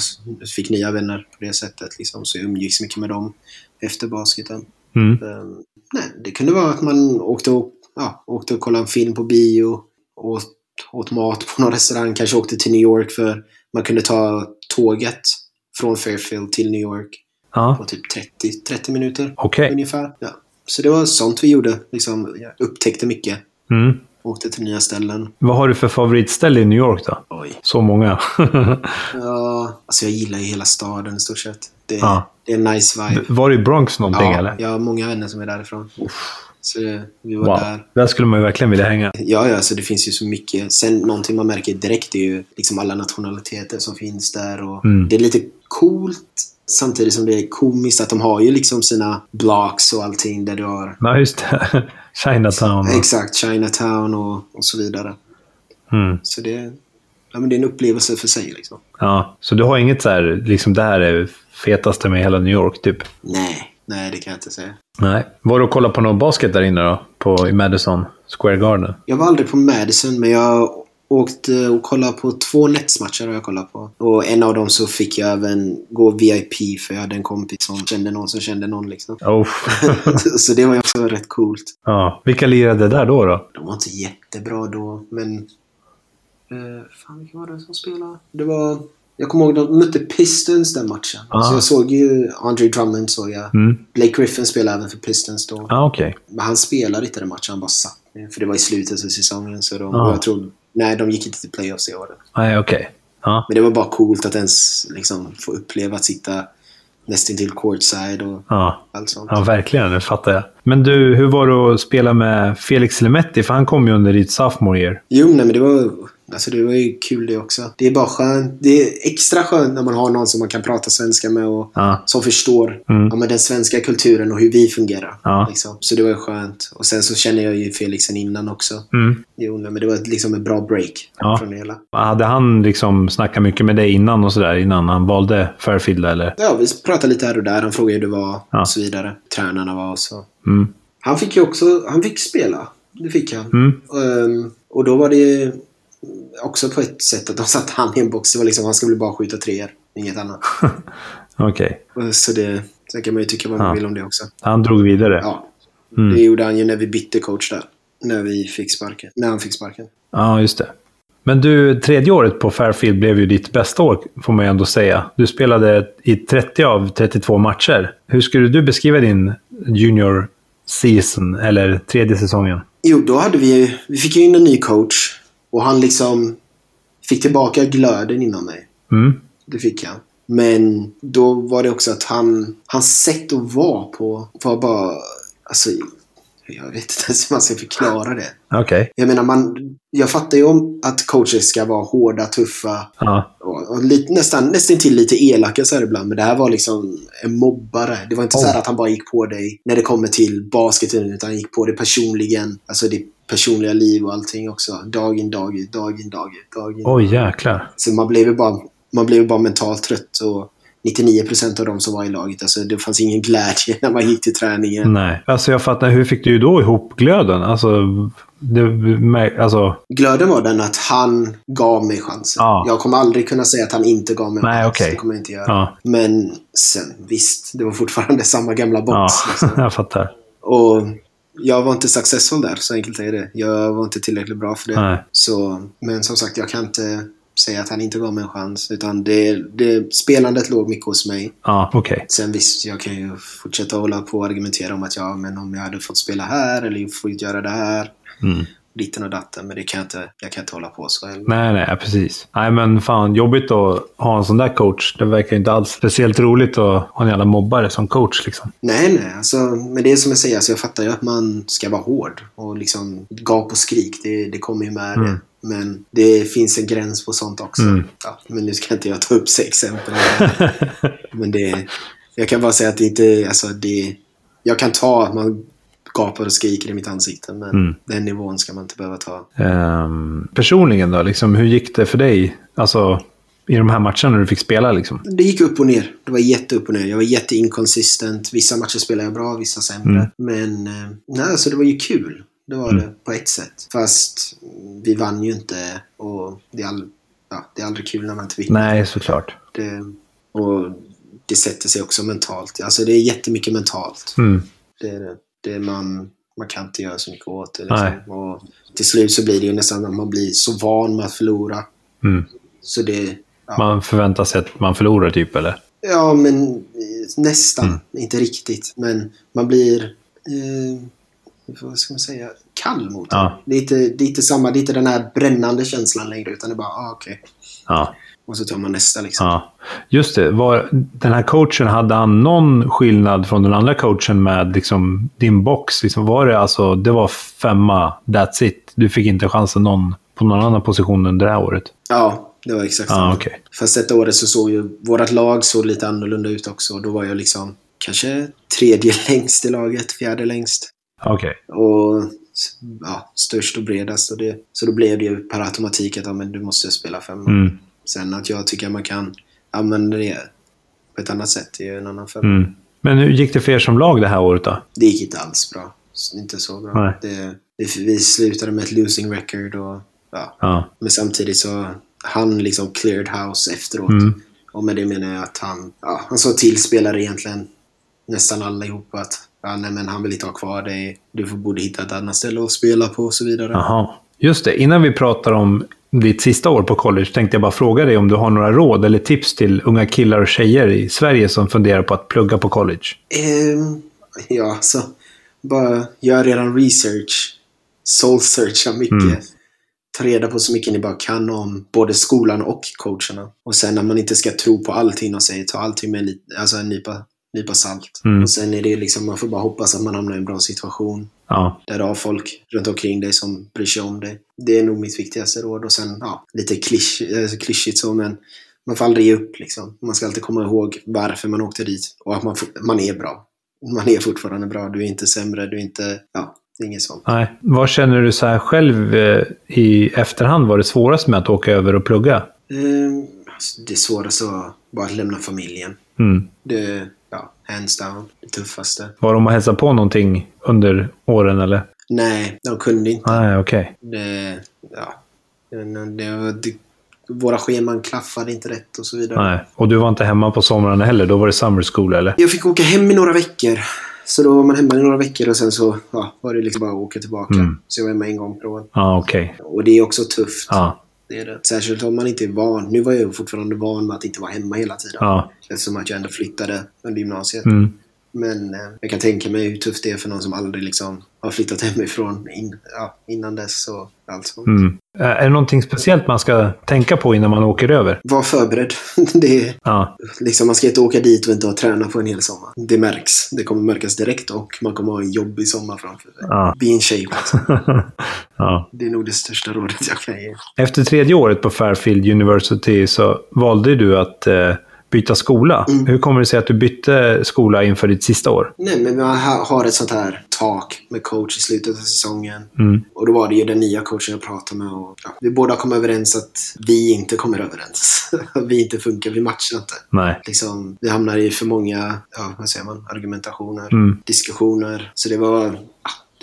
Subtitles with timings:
[0.55, 1.89] Fick nya vänner på det sättet.
[1.97, 2.25] Liksom.
[2.25, 3.33] Så jag umgicks mycket med dem
[3.81, 4.65] efter basketen.
[4.95, 5.12] Mm.
[5.23, 5.56] Ehm,
[5.93, 9.23] nej, det kunde vara att man åkte och, ja, åkte och kollade en film på
[9.23, 9.79] bio.
[10.15, 10.43] Åt,
[10.91, 12.13] åt mat på någon restaurang.
[12.13, 15.21] Kanske åkte till New York för man kunde ta tåget
[15.79, 17.10] från Fairfield till New York
[17.56, 19.71] Ja, på typ 30, 30 minuter okej.
[19.71, 20.13] ungefär.
[20.19, 20.27] Ja.
[20.65, 21.79] Så det var sånt vi gjorde.
[21.91, 23.39] Liksom, jag upptäckte mycket.
[23.71, 23.97] Mm.
[24.23, 25.34] Åkte till nya ställen.
[25.39, 27.25] Vad har du för favoritställe i New York då?
[27.29, 27.53] Oj.
[27.62, 28.19] Så många.
[29.13, 31.60] Ja, alltså jag gillar ju hela staden i stort sett.
[31.93, 32.32] Det, Ja.
[32.45, 33.21] det är en nice vibe.
[33.29, 34.56] var det i Bronx någonting Ja, eller?
[34.60, 35.89] jag har många vänner som är därifrån.
[36.62, 37.60] Så det, vi var Wow.
[37.60, 37.86] där.
[37.93, 39.12] Där skulle man ju verkligen vilja hänga.
[39.19, 40.71] Ja, ja, så det finns ju så mycket.
[40.73, 44.63] Sen någonting man märker direkt är ju liksom alla nationaliteter som finns där.
[44.69, 45.10] Och Mm.
[45.10, 46.19] Det är lite coolt
[46.69, 50.56] samtidigt som det är komiskt att de har ju liksom sina blocks och allting där
[50.56, 51.84] du har Ja, just det.
[52.23, 52.79] Chinatown.
[52.88, 55.13] och- exakt Chinatown och, och så vidare.
[55.91, 56.17] Mm.
[56.23, 56.73] Så det,
[57.34, 58.80] ja, men det är en upplevelse för sig liksom.
[59.00, 61.30] Ja, så du har inget så här, liksom det här är
[61.65, 62.98] fetaste med hela New York, typ?
[63.22, 64.74] Nej, nej det kan jag inte säga.
[65.00, 65.28] Nej.
[65.41, 67.02] Var du och kollade på någon basket där inne då?
[67.17, 68.06] På, I Madison
[68.39, 68.93] Square Garden?
[69.06, 70.69] Jag var aldrig på Madison, men jag
[71.08, 73.89] åkte och kollade på två Nets-matcher har jag kollat på.
[73.98, 77.58] Och en av dem så fick jag även gå VIP för jag hade en kompis
[77.62, 79.17] som kände någon som kände någon liksom.
[79.22, 79.48] Oh.
[80.38, 81.63] så det var ju också rätt coolt.
[81.86, 82.22] ja.
[82.26, 83.26] Vilka lirade där då?
[83.26, 83.50] då?
[83.54, 85.48] De var inte jättebra då, men...
[86.51, 86.58] Eh,
[87.08, 88.17] fan, vilka var det som spelade?
[88.32, 88.79] Det var...
[89.17, 91.21] Jag kommer ihåg de mötte Pistons den matchen.
[91.29, 91.41] Ah.
[91.41, 93.56] Så jag såg ju Andre Drummond såg jag.
[93.56, 93.77] Mm.
[93.93, 95.65] Blake Griffin spelade även för Pistons då.
[95.69, 96.15] Ja, okej.
[96.27, 97.97] Men han spelade inte den matchen, han bara satt.
[98.34, 99.62] För det var i slutet av säsongen.
[99.62, 100.12] Så de, Ah.
[100.12, 100.51] jag tror...
[100.75, 102.17] Nej, de gick inte till playoffs det året.
[102.38, 102.91] Nej, okej.
[103.23, 103.45] Ja.
[103.49, 106.43] Men det var bara coolt att ens liksom, få uppleva att sitta
[107.06, 108.86] nästintill courtside och Ja.
[108.91, 109.29] allt sånt.
[109.34, 109.91] ja, verkligen.
[109.91, 110.43] Det fattar jag.
[110.63, 113.43] Men du, hur var det att spela med Felix Lemetti?
[113.43, 115.01] För han kom ju under ditt sophomore year.
[115.10, 115.91] Jo, nej, men det var,
[116.34, 117.62] alltså, det var ju kul det också.
[117.78, 118.54] Det är bara skönt.
[118.60, 121.72] Det är extra skönt när man har någon som man kan prata svenska med och
[121.76, 122.04] Ja.
[122.06, 123.08] som förstår Mm.
[123.08, 125.15] ja, men den svenska kulturen och hur vi fungerar.
[125.24, 125.46] Ja.
[125.50, 125.78] Liksom.
[125.80, 126.72] Så det var ju skönt.
[126.76, 128.74] Och sen så känner jag ju Felix sen innan också.
[128.93, 129.24] Mm.
[129.38, 131.38] Jo, men det var liksom en bra break Ja.
[131.38, 131.78] från det hela.
[131.91, 134.56] Hade han liksom snackat mycket med dig innan och sådär?
[134.56, 136.34] Innan han valde Fairfield eller?
[136.38, 137.62] Ja, vi pratade lite här och där.
[137.62, 139.15] Han frågade hur det var och så vidare.
[139.36, 140.26] Tränarna var och så.
[140.48, 140.67] Mm.
[141.00, 142.67] Han fick ju också, han fick spela.
[142.91, 143.46] Det fick han.
[143.46, 145.52] Ehm, och då var det
[146.43, 148.32] också på ett sätt att de satte han i en box.
[148.34, 149.69] Det var liksom, han skulle bara skjuta treor.
[149.95, 150.39] Inget annat.
[151.38, 151.82] Okej.
[151.95, 153.73] Och Så det, sen kan man ju tycka vad man Ja.
[153.73, 154.23] vill om det också.
[154.41, 155.19] Han drog vidare.
[155.23, 155.49] Ja.
[155.97, 156.15] Mm.
[156.15, 157.63] Det gjorde han ju när vi bytte coach där.
[158.06, 159.12] när vi fick sparken.
[159.15, 159.86] När han fick sparken.
[160.12, 160.67] Ja, just det.
[161.25, 164.65] Men du, tredje året på Fairfield blev ju ditt bästa år, får man ju ändå
[164.65, 165.12] säga.
[165.17, 167.91] Du spelade i 30 av 32 matcher.
[168.08, 169.34] Hur skulle du beskriva din
[169.67, 170.27] junior
[170.65, 172.60] season, eller tredje säsongen?
[172.84, 173.71] Jo, då hade vi ju...
[173.88, 175.19] Vi fick ju in en ny coach.
[175.53, 176.35] Och han liksom
[177.09, 178.67] fick tillbaka glöden inom mig.
[178.91, 179.13] Mm.
[179.45, 179.93] Det fick jag.
[180.25, 182.55] Men då var det också att han...
[182.65, 184.95] Hans sätt att vara på var bara...
[185.43, 185.69] Alltså,
[186.47, 188.27] jag vet inte ens hur man ska förklara det.
[188.53, 188.91] Okej.
[188.95, 189.55] Jag menar, man,
[189.91, 193.35] jag fattar ju om att coacher ska vara hårda, tuffa Ja.
[193.39, 196.07] och, och lite, nästan, nästan till lite elaka så här ibland.
[196.07, 197.97] Men det här var liksom en mobbare.
[198.09, 198.57] Det var inte så här Oh.
[198.59, 201.65] att han bara gick på dig när det kommer till basketen, utan han gick på
[201.65, 202.59] dig personligen.
[202.65, 204.71] Alltså ditt personliga liv och allting också.
[204.86, 206.83] Dag in, dag ut, dag in, dag ut, dag in.
[206.86, 207.71] Oj, jäklar.
[207.75, 208.55] Så man blev ju bara,
[208.93, 210.19] man blev bara mentalt trött.
[210.23, 210.49] Och
[210.99, 214.21] 99% av de som var i laget, alltså det fanns ingen glädje när man gick
[214.21, 214.93] till träningen.
[214.93, 215.23] Nej.
[215.25, 217.43] Alltså jag fattar, hur fick du då ihop glöden?
[217.43, 217.69] Alltså,
[218.39, 218.63] det,
[219.39, 222.41] alltså Glöden var den att han gav mig chansen.
[222.43, 222.63] Ja.
[222.67, 224.69] Jag kommer aldrig kunna säga att han inte gav mig Nej, chans.
[224.75, 224.89] okej.
[224.91, 225.45] Det kommer jag inte göra.
[225.47, 225.77] ja.
[225.83, 228.95] Men sen, visst, det var fortfarande samma gamla box.
[228.95, 229.49] Ja, Liksom.
[229.57, 230.12] jag fattar.
[230.41, 230.81] Och
[231.39, 233.30] jag var inte successful där, så enkelt är det.
[233.34, 234.82] Jag var inte tillräckligt bra för det.
[234.82, 235.04] Nej.
[235.12, 237.08] Så, men som sagt, jag kan inte
[237.39, 238.72] säga att han inte gav mig en chans.
[238.72, 241.34] Utan det, det, spelandet låg mycket hos mig.
[241.43, 242.06] Ja, okej.
[242.10, 245.54] Sen visst, jag kan ju fortsätta hålla på och argumentera om att ja, men om
[245.54, 247.91] jag hade fått spela här eller fått göra det här.
[248.22, 248.46] Mm.
[248.75, 251.07] Ditten och datten, men det kan jag inte, jag kan inte hålla på så.
[251.07, 251.23] heller.
[251.27, 252.27] Nej, nej, precis.
[252.36, 254.95] Nej, men fan, jobbigt att ha en sån där coach.
[254.99, 258.25] Det verkar inte alls speciellt roligt att ha en jävla mobbare som coach.
[258.25, 258.51] Liksom.
[258.59, 259.13] Nej, nej.
[259.17, 261.81] Alltså, men det är som jag säger, alltså, jag fattar ju att man ska vara
[261.81, 262.21] hård.
[262.36, 265.05] Och liksom gap och skrik, det, det kommer ju med Mm.
[265.12, 265.19] det.
[265.47, 267.62] Men det finns en gräns på sånt också.
[267.62, 267.83] Mm.
[268.03, 269.93] Ja, men nu ska inte jag ta upp sig exempel.
[271.12, 271.67] men det,
[272.15, 273.95] jag kan bara säga att det inte, alltså det,
[274.43, 275.45] jag kan ta att man
[275.99, 277.34] gapar och skriker i mitt ansikte.
[277.34, 277.75] Men Mm.
[277.86, 279.27] den nivån ska man inte behöva ta.
[279.36, 282.38] Ehm, personligen då, liksom, hur gick det för dig?
[282.56, 283.01] Alltså,
[283.47, 285.01] i de här matcherna när du fick spela liksom?
[285.03, 285.91] Det gick upp och ner.
[286.03, 286.86] Det var jätte upp och ner.
[286.86, 288.34] Jag var jätteinkonsistent.
[288.34, 289.99] Vissa matcher spelade jag bra, vissa sämre.
[289.99, 290.08] Mm.
[290.17, 292.23] Men eh, nej, alltså det var ju kul.
[292.47, 293.67] Det var det på ett sätt.
[293.71, 294.36] Fast
[294.84, 296.86] vi vann ju inte och det är, all,
[297.29, 298.60] ja, det är aldrig kul när man inte vinner.
[298.60, 299.36] Nej, såklart.
[299.53, 299.71] Det,
[300.32, 300.71] och
[301.25, 302.62] det sätter sig också mentalt.
[302.63, 304.15] Alltså det är jättemycket mentalt.
[304.17, 304.41] Mm.
[304.82, 305.15] Det är det.
[305.43, 307.63] Det man, man kan inte göra så mycket åt det.
[307.63, 308.12] Liksom.
[308.12, 308.41] Och
[308.75, 311.63] till slut så blir det ju nästan att man blir så van med att förlora.
[312.03, 312.25] Mm.
[312.62, 313.58] Så det, ja.
[313.58, 315.60] Man förväntar sig att man förlorar typ, eller?
[315.82, 316.58] Ja, men eh,
[317.17, 317.65] nästan.
[317.65, 317.79] Mm.
[317.97, 318.73] Inte riktigt.
[318.75, 319.84] Men man blir...
[319.84, 320.84] Eh,
[321.62, 322.29] vad ska man säga?
[322.53, 323.15] Kall mot det.
[323.15, 323.41] Ja.
[323.45, 324.51] Det, är inte, det är inte samma.
[324.51, 326.32] Det är inte den här brännande känslan längre.
[326.32, 327.21] Utan det är bara, ah, okej.
[327.67, 327.95] Ja.
[328.25, 329.27] Och så tar man nästa liksom.
[329.27, 329.53] ja.
[329.89, 330.31] Just det.
[330.31, 335.43] Var, den här coachen, hade han någon skillnad från den andra coachen med liksom, din
[335.43, 335.83] box?
[335.83, 337.07] Liksom, var det alltså, det var
[337.41, 338.71] femma, that's it?
[338.75, 341.63] Du fick inte chansen någon, på någon annan position under det här året?
[341.89, 343.13] Ja, det var exakt samma.
[343.13, 343.41] okej.
[343.59, 346.79] Fast detta året så såg ju vårt lag såg lite annorlunda ut också.
[346.79, 347.55] Då var jag liksom
[347.86, 348.27] kanske
[348.59, 350.69] tredje längst i laget, fjärde längst.
[351.05, 351.33] Okej.
[351.47, 352.03] Och
[352.81, 354.12] ja, störst och bredast.
[354.12, 357.01] Och det, så då blev det ju per automatik att ja, men du måste spela
[357.01, 357.29] femma.
[357.29, 357.57] Mm.
[357.86, 359.13] Sen att jag tycker att man kan
[359.52, 360.17] använda det
[360.96, 362.28] på ett annat sätt är ju en annan femma.
[362.28, 362.56] Mm.
[362.82, 364.63] Men hur gick det för er som lag det här året då?
[364.76, 365.76] Det gick inte alls bra.
[366.15, 366.93] Inte så bra.
[367.02, 370.38] Det, det, vi slutade med ett losing record och ja.
[370.39, 370.69] Ja.
[370.80, 371.65] Men samtidigt så
[372.04, 373.89] han liksom cleared house efteråt.
[373.89, 374.22] Mm.
[374.52, 377.48] Och med det menar jag att han, ja, han sa till spelare egentligen,
[378.08, 381.00] nästan allihopa att ja, nej, men han vill inte ha kvar dig.
[381.12, 383.52] Du får borde hitta ett annat ställe att spela på och så vidare.
[383.52, 383.89] Jaha.
[384.17, 385.65] Just det, innan vi pratar om
[385.99, 388.86] ditt sista år på college tänkte jag bara fråga dig om du har några råd
[388.86, 392.49] eller tips till unga killar och tjejer i Sverige som funderar på att plugga på
[392.49, 392.86] college.
[393.10, 393.82] Ehm,
[394.27, 394.82] ja, så
[395.41, 397.39] bara gör redan research.
[397.84, 399.01] Soul searcha mycket.
[399.01, 399.21] Mm.
[399.97, 403.29] Ta reda på så mycket ni bara kan om både skolan och coacherna.
[403.45, 406.15] Och sen när man inte ska tro på allting de säger, ta allting med en,
[406.39, 408.02] alltså en nypa, nypa salt.
[408.06, 408.22] Mm.
[408.22, 410.39] Och sen är det liksom, man får bara hoppas att man hamnar i en bra
[410.39, 411.10] situation.
[411.30, 414.19] Ja, Där du har folk runt omkring dig som bryr sig om dig.
[414.38, 415.65] Det är nog mitt viktigaste råd.
[415.65, 418.17] Och sen, ja, lite klysch, eh, klyschigt så, men
[418.67, 419.78] man får aldrig ge upp liksom.
[419.82, 421.96] Man ska alltid komma ihåg varför man åkte dit.
[422.06, 423.27] Och att man, man är bra.
[423.73, 424.69] Man är fortfarande bra.
[424.69, 425.48] Du är inte sämre.
[425.48, 427.04] Du är inte, ja, inget sånt.
[427.08, 427.38] nej.
[427.42, 431.52] Vad känner du så här själv eh, i efterhand var det svårast med att åka
[431.52, 432.15] över och plugga?
[432.15, 435.77] Eh, alltså, det svåraste var bara att lämna familjen.
[436.00, 436.27] Mm.
[436.44, 438.89] Det, ja, hands down, det tuffaste.
[438.99, 441.63] Var de och hälsade på någonting under åren eller?
[441.89, 443.11] Nej, de kunde inte.
[443.11, 443.77] Nej, okej.
[443.79, 444.39] Det,
[444.71, 444.93] ja,
[445.49, 446.55] det, det,
[447.09, 449.29] våra scheman klaffade inte rätt och så vidare.
[449.29, 449.45] Nej.
[449.55, 451.05] Och du var inte hemma på somrarna heller?
[451.05, 452.15] Då var det summer school eller?
[452.17, 453.59] Jag fick åka hem i några veckor.
[454.05, 456.59] Så då var man hemma i några veckor och sen så ja, var det liksom
[456.59, 457.33] bara att åka tillbaka.
[457.33, 457.59] Mm.
[457.67, 458.63] Så jag var hemma en gång per år.
[458.73, 459.35] Ja, okej.
[459.39, 460.47] Och det är också tufft.
[460.49, 461.39] Ja, Det är det.
[461.43, 462.67] Särskilt om man inte är van.
[462.69, 464.97] Nu var jag fortfarande van med att inte vara hemma hela tiden.
[464.99, 465.31] ja.
[465.49, 467.45] Eftersom att jag ändå flyttade under gymnasiet.
[467.45, 467.73] Mm.
[468.12, 471.04] Men eh, jag kan tänka mig hur tufft det är för någon som aldrig liksom
[471.24, 473.67] har flyttat hemifrån in, ja, innan dess.
[473.67, 474.48] Och allt sånt.
[474.48, 474.78] Mm.
[475.00, 478.00] Är det någonting speciellt man ska tänka på innan man åker över?
[478.04, 478.74] Var förberedd.
[479.13, 482.06] det är, Ja, liksom, man ska inte åka dit och inte ha tränat på en
[482.06, 482.50] hel sommar.
[482.56, 483.30] Det märks.
[483.30, 486.21] Det kommer märkas direkt och man kommer ha en jobbig sommar framför sig.
[486.21, 486.54] Ja.
[486.60, 487.15] Be in shape.
[487.17, 487.40] Alltså.
[488.38, 488.69] ja.
[488.71, 490.36] Det är nog det största rådet jag kan ge.
[490.58, 494.56] Efter tredje året på Fairfield University så valde du att eh,
[494.94, 495.65] byta skola.
[495.69, 495.85] Mm.
[495.87, 498.54] Hur kommer det sig att du bytte skola inför ditt sista år?
[498.58, 502.41] Nej, men man ha- har ett sånt här tak med coach i slutet av säsongen.
[502.60, 502.81] Mm.
[502.96, 504.73] Och då var det ju den nya coachen jag pratade med.
[504.73, 508.12] Och, ja, vi båda kom överens att vi inte kommer överens.
[508.48, 509.73] vi inte funkar, vi matchar inte.
[509.89, 510.21] Nej.
[510.27, 513.98] Liksom, vi hamnar i för många, ja, vad säger man, argumentationer, Mm.
[514.06, 514.91] diskussioner.
[514.94, 515.60] Så det var,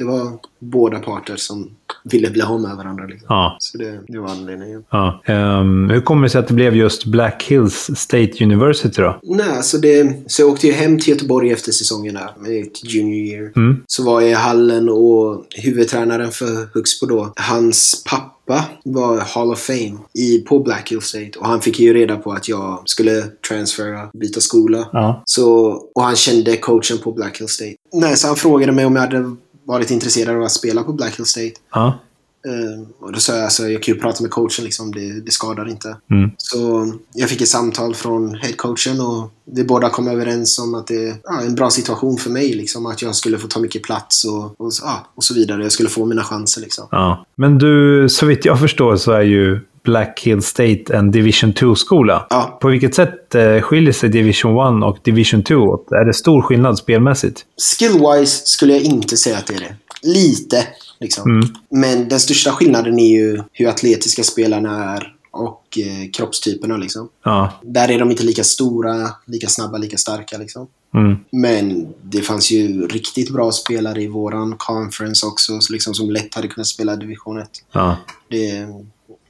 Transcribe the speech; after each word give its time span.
det 0.00 0.06
var 0.06 0.32
båda 0.58 0.98
parter 0.98 1.36
som 1.36 1.70
ville 2.04 2.30
bli 2.30 2.42
av 2.42 2.60
med 2.60 2.76
varandra. 2.76 3.04
Liksom. 3.06 3.26
Ja. 3.28 3.56
Så 3.60 3.78
det, 3.78 4.00
det 4.08 4.18
var 4.18 4.28
anledningen. 4.28 4.84
ja. 4.90 5.22
Ehm, 5.24 5.90
hur 5.90 6.00
kommer 6.00 6.22
det 6.22 6.30
sig 6.30 6.38
att 6.38 6.48
det 6.48 6.54
blev 6.54 6.76
just 6.76 7.04
Black 7.04 7.42
Hills 7.42 7.90
State 7.94 8.44
University 8.44 9.02
då? 9.02 9.20
Nej, 9.22 9.62
så, 9.62 9.78
det, 9.78 10.12
så 10.26 10.42
jag 10.42 10.48
åkte 10.48 10.66
ju 10.66 10.72
hem 10.72 10.98
till 10.98 11.08
Göteborg 11.08 11.52
efter 11.52 11.72
säsongen 11.72 12.14
där, 12.14 12.30
mitt 12.38 12.84
junior 12.84 13.14
year. 13.16 13.52
Mm. 13.56 13.82
Så 13.86 14.04
var 14.04 14.20
jag 14.20 14.30
i 14.30 14.34
hallen 14.34 14.88
och 14.88 15.44
huvudtränaren 15.56 16.30
för 16.30 16.74
Huxbo 16.74 17.06
då, 17.06 17.32
hans 17.36 18.04
pappa 18.10 18.64
var 18.84 19.18
Hall 19.18 19.52
of 19.52 19.58
Fame 19.60 19.98
i, 20.14 20.38
på 20.38 20.58
Black 20.58 20.90
Hill 20.90 21.00
State. 21.00 21.38
Och 21.38 21.46
han 21.46 21.60
fick 21.60 21.80
ju 21.80 21.94
reda 21.94 22.16
på 22.16 22.32
att 22.32 22.48
jag 22.48 22.82
skulle 22.84 23.22
transfera, 23.48 24.08
byta 24.12 24.40
skola. 24.40 24.88
Ja. 24.92 25.22
Så, 25.24 25.66
och 25.94 26.02
han 26.02 26.16
kände 26.16 26.56
coachen 26.56 26.98
på 26.98 27.12
Black 27.12 27.40
Hill 27.40 27.48
State. 27.48 27.74
Nej, 27.92 28.16
så 28.16 28.26
han 28.26 28.36
frågade 28.36 28.72
mig 28.72 28.86
om 28.86 28.96
jag 28.96 29.02
hade 29.02 29.36
varit 29.70 29.90
intresserad 29.90 30.36
av 30.36 30.42
att 30.42 30.52
spela 30.52 30.82
på 30.82 30.92
Black 30.92 31.18
Hill 31.18 31.26
State. 31.26 31.52
Ja. 31.72 31.98
Eh, 32.46 32.88
och 33.00 33.12
då 33.12 33.18
sa 33.18 33.34
jag 33.34 33.44
alltså, 33.44 33.68
jag 33.68 33.82
kan 33.82 33.94
ju 33.94 34.00
prata 34.00 34.22
med 34.22 34.30
coachen 34.30 34.64
liksom, 34.64 34.92
det, 34.94 35.20
det 35.20 35.30
skadar 35.30 35.68
inte. 35.68 35.96
Mm. 36.10 36.30
Så 36.36 36.92
jag 37.14 37.28
fick 37.28 37.40
ett 37.40 37.48
samtal 37.48 37.94
från 37.94 38.34
headcoachen 38.34 39.00
och 39.00 39.30
vi 39.44 39.64
båda 39.64 39.90
kom 39.90 40.08
överens 40.08 40.58
om 40.58 40.74
att 40.74 40.86
det 40.86 41.08
är 41.08 41.14
ja, 41.24 41.40
en 41.40 41.54
bra 41.54 41.70
situation 41.70 42.16
för 42.16 42.30
mig. 42.30 42.52
Liksom, 42.52 42.86
att 42.86 43.02
jag 43.02 43.14
skulle 43.14 43.38
få 43.38 43.48
ta 43.48 43.60
mycket 43.60 43.82
plats 43.82 44.24
och, 44.24 44.60
och, 44.60 44.72
ja, 44.82 45.06
och 45.14 45.24
så 45.24 45.34
vidare. 45.34 45.62
Jag 45.62 45.72
skulle 45.72 45.88
få 45.88 46.04
mina 46.04 46.24
chanser. 46.24 46.60
Liksom. 46.60 46.86
ja. 46.90 47.26
Men 47.34 47.58
du, 47.58 48.06
så 48.10 48.26
vitt 48.26 48.44
jag 48.44 48.60
förstår 48.60 48.96
så 48.96 49.12
är 49.12 49.22
ju 49.22 49.60
Black 49.82 50.20
Hill 50.20 50.42
State 50.42 50.84
en 50.94 51.10
Division 51.10 51.52
2-skola. 51.52 52.26
Ja. 52.30 52.58
På 52.60 52.68
vilket 52.68 52.94
sätt 52.94 53.34
eh, 53.34 53.60
skiljer 53.60 53.92
sig 53.92 54.08
Division 54.08 54.78
1 54.78 54.84
och 54.84 54.98
Division 55.02 55.42
2 55.42 55.54
åt? 55.54 55.92
Är 55.92 56.04
det 56.04 56.14
stor 56.14 56.42
skillnad 56.42 56.78
spelmässigt? 56.78 57.44
Skill-wise 57.60 58.42
skulle 58.44 58.72
jag 58.72 58.82
inte 58.82 59.16
säga 59.16 59.38
att 59.38 59.46
det 59.46 59.54
är 59.54 59.60
det. 59.60 59.76
Lite, 60.02 60.66
liksom. 61.00 61.30
Mm. 61.30 61.48
Men 61.70 62.08
den 62.08 62.20
största 62.20 62.50
skillnaden 62.50 62.98
är 62.98 63.10
ju 63.10 63.42
hur 63.52 63.68
atletiska 63.68 64.22
spelarna 64.22 64.94
är 64.94 65.14
och 65.30 65.78
eh, 65.78 66.10
kroppstyperna. 66.10 66.76
Liksom. 66.76 67.08
Ja. 67.24 67.52
Där 67.62 67.90
är 67.90 67.98
de 67.98 68.10
inte 68.10 68.22
lika 68.22 68.44
stora, 68.44 69.10
lika 69.26 69.48
snabba, 69.48 69.78
lika 69.78 69.96
starka. 69.96 70.38
Liksom. 70.38 70.68
Mm. 70.94 71.16
Men 71.30 71.94
det 72.02 72.22
fanns 72.22 72.50
ju 72.50 72.86
riktigt 72.86 73.30
bra 73.30 73.52
spelare 73.52 74.02
i 74.02 74.08
våran 74.08 74.54
conference 74.58 75.26
också, 75.26 75.60
så 75.60 75.72
liksom 75.72 75.94
som 75.94 76.10
lätt 76.10 76.34
hade 76.34 76.48
kunnat 76.48 76.66
spela 76.66 76.96
division 76.96 77.38
1. 77.38 77.48
Ja. 77.72 77.96
Det 78.28 78.68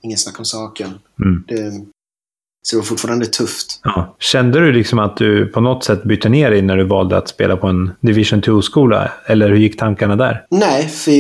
ingen 0.03 0.19
snack 0.19 0.39
om 0.39 0.45
saken. 0.45 0.91
Mm. 1.25 1.45
Det, 1.49 1.73
så 2.63 2.77
det 2.77 2.81
var 2.81 2.87
fortfarande 2.87 3.27
tufft. 3.27 3.81
Ja. 3.85 4.17
Kände 4.19 4.61
du 4.61 4.73
liksom 4.73 4.99
att 4.99 5.17
du 5.17 5.47
på 5.47 5.61
något 5.61 5.85
sätt 5.85 6.03
bytte 6.05 6.29
ner 6.29 6.51
dig 6.51 6.63
när 6.63 6.77
du 6.77 6.85
valde 6.85 7.17
att 7.17 7.29
spela 7.29 7.57
på 7.57 7.67
en 7.67 7.91
Division 8.01 8.43
2-skola? 8.43 9.13
Eller 9.27 9.49
hur 9.49 9.57
gick 9.57 9.79
tankarna 9.79 10.17
där? 10.17 10.47
Nej, 10.51 10.89
för 10.89 11.13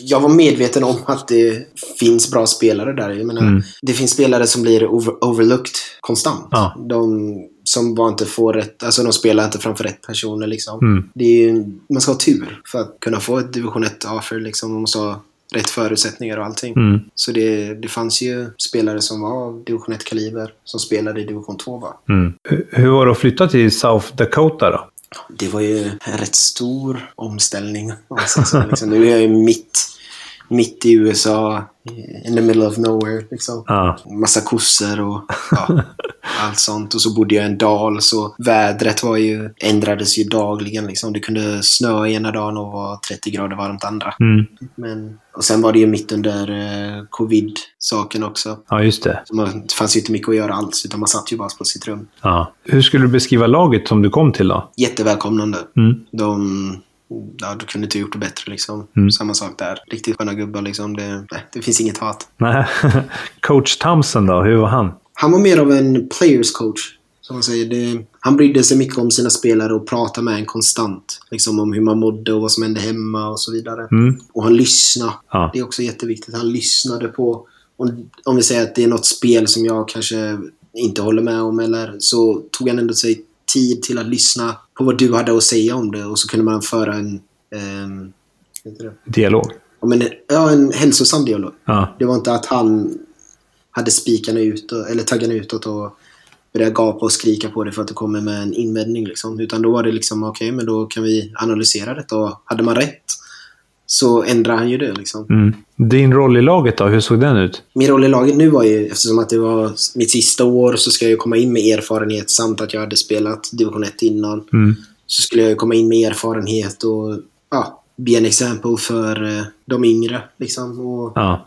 jag 0.00 0.20
var 0.20 0.28
medveten 0.28 0.84
om 0.84 0.96
att 1.06 1.28
det 1.28 1.66
finns 1.98 2.30
bra 2.30 2.46
spelare 2.46 2.92
där. 2.92 3.10
Jag 3.10 3.26
menar, 3.26 3.40
Mm. 3.40 3.62
Det 3.82 3.92
finns 3.92 4.10
spelare 4.10 4.46
som 4.46 4.62
blir 4.62 4.86
over, 4.86 5.24
overlooked 5.24 5.74
konstant. 6.00 6.48
Ja. 6.50 6.76
De 6.88 7.34
som 7.64 7.94
bara 7.94 8.08
inte 8.08 8.26
får 8.26 8.52
rätt, 8.52 8.82
alltså 8.82 9.02
de 9.02 9.12
spelar 9.12 9.44
inte 9.44 9.58
framför 9.58 9.84
rätt 9.84 10.06
personer 10.06 10.46
liksom. 10.46 10.78
Mm. 10.82 11.08
Det 11.14 11.44
är 11.44 11.64
man 11.92 12.00
ska 12.00 12.12
ha 12.12 12.18
tur 12.18 12.60
för 12.72 12.78
att 12.78 12.96
kunna 13.00 13.20
få 13.20 13.38
ett 13.38 13.52
division 13.52 13.84
1-offer 13.84 14.40
liksom. 14.40 14.72
Man 14.72 14.80
måste 14.80 14.98
ha 14.98 15.22
rätt 15.52 15.70
förutsättningar 15.70 16.36
och 16.38 16.44
allting. 16.46 16.72
Mm. 16.74 17.00
Så 17.14 17.32
det, 17.32 17.74
det 17.74 17.88
fanns 17.88 18.22
ju 18.22 18.50
spelare 18.58 19.00
som 19.00 19.20
var 19.20 19.32
av 19.32 19.64
division 19.64 19.94
1-kaliber 19.94 20.52
som 20.64 20.80
spelade 20.80 21.20
i 21.20 21.24
division 21.24 21.56
2 21.56 21.78
va. 21.78 21.96
Mm. 22.08 22.32
Hur- 22.70 22.88
var 22.90 23.06
det 23.06 23.12
att 23.12 23.18
flytta 23.18 23.48
till 23.48 23.78
South 23.78 24.16
Dakota 24.16 24.70
då? 24.70 24.88
Det 25.38 25.48
var 25.48 25.60
ju 25.60 25.84
en 25.84 26.18
rätt 26.18 26.34
stor 26.34 27.12
omställning. 27.14 27.92
Alltså, 28.08 28.42
så 28.42 28.62
liksom, 28.70 28.90
nu 28.90 29.06
är 29.06 29.10
jag 29.10 29.20
ju 29.20 29.28
mitt, 29.28 29.78
mitt 30.48 30.86
i 30.86 30.92
USA, 30.92 31.64
in 32.24 32.36
the 32.36 32.42
middle 32.42 32.66
of 32.66 32.78
nowhere. 32.78 33.24
Liksom. 33.30 33.64
Ja. 33.66 33.98
Massa 34.20 34.40
kossor 34.40 35.00
och 35.00 35.22
ja, 35.50 35.82
allt 36.40 36.58
sånt. 36.58 36.94
Och 36.94 37.00
så 37.00 37.14
bodde 37.14 37.34
jag 37.34 37.44
i 37.44 37.46
en 37.46 37.58
dal, 37.58 38.02
så 38.02 38.34
vädret 38.38 39.02
var 39.02 39.16
ju, 39.16 39.50
ändrades 39.56 40.18
ju 40.18 40.24
dagligen. 40.24 40.86
Liksom. 40.86 41.12
Det 41.12 41.20
kunde 41.20 41.62
snöa 41.62 42.08
ena 42.08 42.30
dagen 42.30 42.56
och 42.56 42.72
vara 42.72 42.96
30 42.96 43.30
grader 43.30 43.56
varmt 43.56 43.84
andra. 43.84 44.14
Mm. 44.20 44.46
Men, 44.74 45.18
och 45.36 45.44
sen 45.44 45.62
var 45.62 45.72
det 45.72 45.78
ju 45.78 45.86
mitt 45.86 46.12
under 46.12 46.50
eh, 46.50 47.04
covid-saken 47.10 48.22
också. 48.22 48.58
Ja, 48.68 48.82
just 48.82 49.02
det. 49.02 49.22
Så 49.24 49.34
man, 49.34 49.66
det 49.66 49.74
fanns 49.74 49.96
ju 49.96 50.00
inte 50.00 50.12
mycket 50.12 50.28
att 50.28 50.36
göra 50.36 50.54
alls, 50.54 50.84
utan 50.84 51.00
man 51.00 51.08
satt 51.08 51.32
ju 51.32 51.36
bara 51.36 51.48
på 51.58 51.64
sitt 51.64 51.88
rum. 51.88 52.08
Ja. 52.22 52.52
Hur 52.64 52.82
skulle 52.82 53.04
du 53.04 53.08
beskriva 53.08 53.46
laget 53.46 53.88
som 53.88 54.02
du 54.02 54.10
kom 54.10 54.32
till 54.32 54.48
då? 54.48 54.70
Jättevälkomnande. 54.76 55.58
Mm. 55.76 56.04
De, 56.10 56.82
ja, 57.38 57.54
du 57.54 57.66
kunde 57.66 57.84
inte 57.84 57.98
gjort 57.98 58.12
det 58.12 58.18
bättre 58.18 58.50
liksom. 58.50 58.86
Mm. 58.96 59.10
Samma 59.10 59.34
sak 59.34 59.58
där. 59.58 59.78
Riktigt 59.86 60.16
sköna 60.16 60.34
gubbar 60.34 60.62
liksom. 60.62 60.96
Det, 60.96 61.26
nej, 61.30 61.46
det 61.52 61.62
finns 61.62 61.80
inget 61.80 61.98
hat. 61.98 62.28
Nej. 62.36 62.66
Coach 63.40 63.76
Thompson 63.76 64.26
då, 64.26 64.42
hur 64.42 64.56
var 64.56 64.68
han? 64.68 64.92
Han 65.12 65.32
var 65.32 65.38
mer 65.38 65.58
av 65.58 65.72
en 65.72 66.08
players 66.18 66.52
coach. 66.52 66.80
Som 67.20 67.36
man 67.36 67.42
säger. 67.42 67.66
Det, 67.66 68.06
han 68.20 68.36
brydde 68.36 68.62
sig 68.62 68.78
mycket 68.78 68.98
om 68.98 69.10
sina 69.10 69.30
spelare 69.30 69.74
och 69.74 69.88
pratade 69.88 70.24
med 70.24 70.34
en 70.34 70.46
konstant. 70.46 71.20
Liksom 71.30 71.60
om 71.60 71.72
hur 71.72 71.80
man 71.80 71.98
mådde 71.98 72.32
och 72.32 72.40
vad 72.40 72.52
som 72.52 72.62
hände 72.62 72.80
hemma 72.80 73.28
och 73.28 73.40
så 73.40 73.52
vidare. 73.52 73.88
Mm. 73.92 74.20
Och 74.32 74.44
han 74.44 74.56
lyssnade. 74.56 75.12
Ja. 75.32 75.50
Det 75.52 75.58
är 75.58 75.64
också 75.64 75.82
jätteviktigt. 75.82 76.36
Han 76.36 76.52
lyssnade 76.52 77.08
på... 77.08 77.46
Om, 77.76 78.10
om 78.24 78.36
vi 78.36 78.42
säger 78.42 78.62
att 78.62 78.74
det 78.74 78.84
är 78.84 78.88
något 78.88 79.06
spel 79.06 79.48
som 79.48 79.64
jag 79.64 79.88
kanske 79.88 80.38
inte 80.74 81.02
håller 81.02 81.22
med 81.22 81.42
om 81.42 81.60
eller 81.60 81.96
så 81.98 82.42
tog 82.50 82.68
han 82.68 82.78
ändå 82.78 82.94
sig 82.94 83.24
tid 83.52 83.82
till 83.82 83.98
att 83.98 84.06
lyssna 84.06 84.56
på 84.74 84.84
vad 84.84 84.98
du 84.98 85.14
hade 85.14 85.36
att 85.36 85.42
säga 85.42 85.76
om 85.76 85.92
det 85.92 86.04
och 86.04 86.18
så 86.18 86.28
kunde 86.28 86.44
man 86.44 86.62
föra 86.62 86.94
en... 86.94 87.20
det? 88.62 88.92
Dialog. 89.04 89.52
Ja, 89.80 89.86
men, 89.86 90.02
ja, 90.28 90.50
en 90.50 90.72
hälsosam 90.72 91.24
dialog. 91.24 91.52
Ja. 91.64 91.96
Det 91.98 92.04
var 92.04 92.14
inte 92.14 92.32
att 92.32 92.46
han 92.46 92.98
hade 93.70 93.90
spikarna 93.90 94.40
ut 94.40 94.72
eller 94.72 95.02
taggarna 95.02 95.34
utåt 95.34 95.66
och 95.66 95.96
började 96.52 96.74
gapa 96.74 97.04
och 97.04 97.12
skrika 97.12 97.48
på 97.48 97.64
det 97.64 97.72
för 97.72 97.82
att 97.82 97.88
det 97.88 97.94
kommer 97.94 98.20
med 98.20 98.42
en 98.42 98.54
invändning. 98.54 99.06
Liksom. 99.06 99.40
Utan 99.40 99.62
då 99.62 99.72
var 99.72 99.82
det 99.82 99.92
liksom, 99.92 100.22
okej, 100.22 100.52
men 100.52 100.66
då 100.66 100.86
kan 100.86 101.02
vi 101.02 101.32
analysera 101.36 101.94
detta. 101.94 102.16
Och 102.16 102.42
hade 102.44 102.62
man 102.62 102.74
rätt 102.76 103.04
så 103.92 104.22
ändrade 104.22 104.58
han 104.58 104.70
ju 104.70 104.78
det. 104.78 104.92
Liksom. 104.92 105.26
Mm. 105.30 105.54
Din 105.76 106.12
roll 106.12 106.36
i 106.36 106.42
laget 106.42 106.76
då, 106.78 106.86
hur 106.86 107.00
såg 107.00 107.20
den 107.20 107.36
ut? 107.36 107.62
Min 107.72 107.88
roll 107.88 108.04
i 108.04 108.08
laget 108.08 108.36
nu 108.36 108.48
var 108.48 108.64
ju, 108.64 108.86
eftersom 108.86 109.18
att 109.18 109.28
det 109.28 109.38
var 109.38 109.72
mitt 109.94 110.10
sista 110.10 110.44
år, 110.44 110.76
så 110.76 110.90
ska 110.90 111.04
jag 111.04 111.10
ju 111.10 111.16
komma 111.16 111.36
in 111.36 111.52
med 111.52 111.78
erfarenhet 111.78 112.30
samt 112.30 112.60
att 112.60 112.72
jag 112.74 112.80
hade 112.80 112.96
spelat 112.96 113.48
division 113.52 113.84
1 113.84 114.02
innan. 114.02 114.44
Mm. 114.52 114.76
Så 115.06 115.22
skulle 115.22 115.42
jag 115.42 115.50
ju 115.50 115.56
komma 115.56 115.74
in 115.74 115.88
med 115.88 116.10
erfarenhet 116.10 116.82
och 116.82 117.18
ja, 117.50 117.82
be 117.96 118.12
en 118.12 118.24
exempel 118.26 118.76
för 118.76 119.36
eh, 119.38 119.42
de 119.66 119.84
yngre. 119.84 120.22
Liksom. 120.38 120.80
Och 120.80 121.12
Ja. 121.14 121.46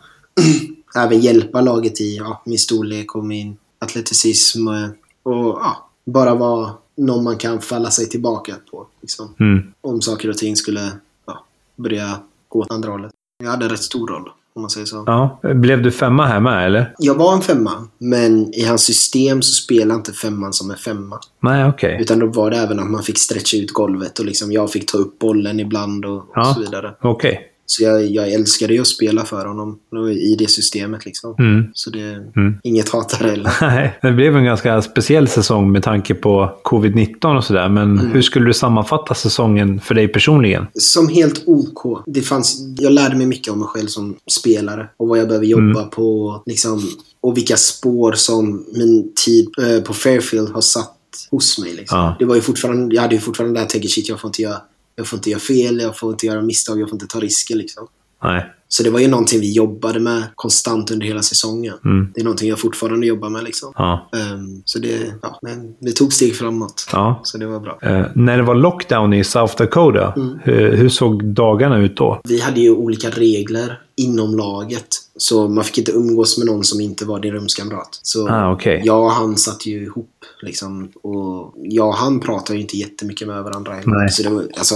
även 0.96 1.20
hjälpa 1.22 1.62
laget 1.62 2.02
i 2.02 2.16
ja, 2.18 2.42
min 2.46 2.60
storlek 2.60 3.16
och 3.16 3.26
min 3.26 3.58
atleticism. 3.80 4.68
eh, 4.68 4.88
Och 5.24 5.34
ja, 5.62 5.90
bara 6.06 6.36
vara 6.36 6.72
någon 6.98 7.24
man 7.24 7.38
kan 7.38 7.62
falla 7.62 7.92
sig 7.92 8.10
tillbaka 8.10 8.56
på. 8.72 8.88
Liksom. 9.02 9.36
Mm. 9.40 9.64
Om 9.82 10.02
saker 10.02 10.30
och 10.30 10.38
ting 10.38 10.56
skulle 10.56 10.92
ja, 11.26 11.46
börja 11.76 12.20
gå 12.54 12.60
åt 12.60 12.72
andra 12.72 12.92
hållet. 12.92 13.12
Jag 13.44 13.52
hade 13.52 13.66
en 13.66 13.72
rätt 13.72 13.80
stor 13.84 14.08
roll. 14.08 14.30
om 14.56 14.62
man 14.62 14.70
säger 14.70 14.86
så. 14.86 15.04
Ja. 15.08 15.40
Blev 15.54 15.82
du 15.82 15.92
femma 15.92 16.26
här 16.26 16.40
med, 16.40 16.66
eller? 16.66 16.96
Jag 16.98 17.16
var 17.16 17.34
en 17.34 17.42
femma, 17.42 17.72
men 17.98 18.54
i 18.54 18.66
hans 18.66 18.82
system 18.84 19.42
så 19.42 19.54
spelar 19.54 19.96
inte 19.96 20.14
femman 20.14 20.54
som 20.54 20.72
en 20.72 20.78
femma. 20.78 21.20
Nej, 21.40 21.66
okej. 21.70 21.98
Utan 22.02 22.20
då 22.20 22.28
var 22.28 22.52
det 22.52 22.58
även 22.58 22.80
att 22.80 22.90
man 22.90 23.04
fick 23.04 23.20
stretcha 23.20 23.58
ut 23.58 23.72
golvet 23.72 24.20
och 24.20 24.26
liksom 24.26 24.52
jag 24.52 24.72
fick 24.72 24.92
ta 24.92 24.98
upp 24.98 25.20
bollen 25.20 25.60
ibland 25.60 26.06
och, 26.06 26.26
Ja. 26.36 26.42
och 26.42 26.48
så 26.56 26.60
vidare. 26.60 26.96
Okej. 27.02 27.50
Så 27.66 27.84
jag, 27.84 28.06
jag 28.06 28.32
älskade 28.34 28.74
ju 28.74 28.82
att 28.82 28.88
spela 28.88 29.26
för 29.26 29.46
honom 29.46 29.80
i 30.22 30.36
det 30.40 30.50
systemet 30.50 31.06
liksom. 31.06 31.36
Mm. 31.40 31.64
Så 31.74 31.90
det 31.90 32.02
är 32.02 32.14
Mm. 32.36 32.56
inget 32.64 32.90
hat 32.90 33.10
där 33.20 33.28
heller. 33.30 33.52
Nej, 33.62 34.00
det 34.02 34.12
blev 34.12 34.36
en 34.38 34.44
ganska 34.46 34.82
speciell 34.82 35.28
säsong 35.28 35.72
med 35.72 35.84
tanke 35.84 36.14
på 36.14 36.60
covid-19 36.64 37.38
och 37.38 37.44
sådär. 37.44 37.70
Men 37.70 38.00
Mm. 38.00 38.12
hur 38.12 38.22
skulle 38.22 38.46
du 38.46 38.54
sammanfatta 38.54 39.14
säsongen 39.14 39.80
för 39.80 39.96
dig 39.96 40.08
personligen? 40.08 40.66
Som 40.74 41.08
helt 41.10 41.44
OK. 41.46 42.04
Det 42.06 42.22
fanns, 42.22 42.58
jag 42.78 42.92
lärde 42.94 43.16
mig 43.16 43.28
mycket 43.28 43.54
om 43.54 43.60
mig 43.60 43.68
själv 43.68 43.88
som 43.88 44.16
spelare 44.32 44.90
och 44.98 45.08
vad 45.08 45.20
jag 45.20 45.28
behöver 45.28 45.46
jobba 45.46 45.80
Mm. 45.80 45.90
på. 45.90 46.42
Liksom, 46.46 46.82
och 47.22 47.38
vilka 47.38 47.58
spår 47.58 48.12
som 48.12 48.66
min 48.74 49.12
tid 49.26 49.48
eh, 49.62 49.84
på 49.84 49.94
Fairfield 49.94 50.50
har 50.50 50.62
satt 50.62 50.90
hos 51.32 51.60
mig. 51.60 51.74
Liksom. 51.74 51.98
Ja. 52.00 52.16
Det 52.20 52.26
var 52.26 52.36
ju 52.36 52.42
fortfarande, 52.42 52.96
jag 52.96 53.02
hade 53.02 53.16
ju 53.16 53.22
fortfarande 53.22 53.56
det 53.56 53.60
här 53.60 53.68
tänket, 53.68 53.92
shit 53.92 54.10
jag 54.10 54.20
får 54.22 54.28
inte 54.28 54.42
göra 54.42 54.58
jag 54.96 55.08
får 55.08 55.18
inte 55.18 55.30
göra 55.30 55.40
fel, 55.40 55.80
jag 55.80 55.98
får 55.98 56.12
inte 56.12 56.26
göra 56.26 56.42
misstag, 56.42 56.80
jag 56.80 56.90
får 56.90 56.96
inte 56.96 57.08
ta 57.08 57.20
risker. 57.20 57.56
Liksom. 57.56 57.88
Nej. 58.24 58.54
Så 58.74 58.84
det 58.84 58.90
var 58.90 59.00
ju 59.00 59.08
någonting 59.08 59.40
vi 59.40 59.52
jobbade 59.54 60.00
med 60.00 60.24
konstant 60.36 60.92
under 60.92 61.06
hela 61.08 61.22
säsongen. 61.22 61.74
Mm. 61.86 62.12
Det 62.16 62.22
är 62.22 62.24
någonting 62.24 62.50
jag 62.50 62.60
fortfarande 62.60 63.08
jobbar 63.08 63.30
med. 63.30 63.44
Liksom. 63.44 63.74
Ja. 63.78 64.10
Ehm, 64.16 64.62
så 64.66 64.80
det, 64.80 65.14
ja, 65.22 65.40
men 65.42 65.76
vi 65.80 65.92
tog 65.92 66.14
steg 66.14 66.36
framåt. 66.36 66.88
ja. 66.92 67.22
Så 67.24 67.38
det 67.38 67.46
var 67.48 67.60
bra. 67.60 67.80
Eh, 67.82 68.06
när 68.16 68.38
det 68.38 68.44
var 68.44 68.56
lockdown 68.56 69.14
i 69.14 69.24
South 69.24 69.56
Dakota, 69.58 70.14
Mm. 70.18 70.40
hur, 70.44 70.78
hur 70.78 70.90
såg 70.90 71.24
dagarna 71.26 71.78
ut 71.78 71.98
då? 71.98 72.22
Vi 72.24 72.42
hade 72.42 72.60
ju 72.60 72.72
olika 72.72 73.10
regler 73.10 73.80
inom 73.96 74.38
laget. 74.38 74.88
Så 75.18 75.48
man 75.48 75.64
fick 75.64 75.78
inte 75.78 75.92
umgås 75.92 76.38
med 76.38 76.48
någon 76.48 76.64
som 76.64 76.82
inte 76.82 77.06
var 77.06 77.20
din 77.20 77.32
rumskamrat. 77.34 78.00
Så 78.02 78.30
Ah, 78.30 78.52
okej. 78.54 78.82
jag 78.86 79.04
och 79.04 79.12
han 79.12 79.38
satt 79.38 79.66
ju 79.66 79.84
ihop. 79.84 80.10
Liksom, 80.42 80.90
och 81.04 81.54
jag 81.64 81.88
och 81.88 81.96
han 81.96 82.20
pratade 82.20 82.54
ju 82.56 82.62
inte 82.62 82.78
jättemycket 82.78 83.28
med 83.28 83.44
varandra. 83.44 83.74
Nej. 83.86 84.10
Så 84.12 84.24
det 84.24 84.30
var, 84.30 84.44
alltså, 84.58 84.76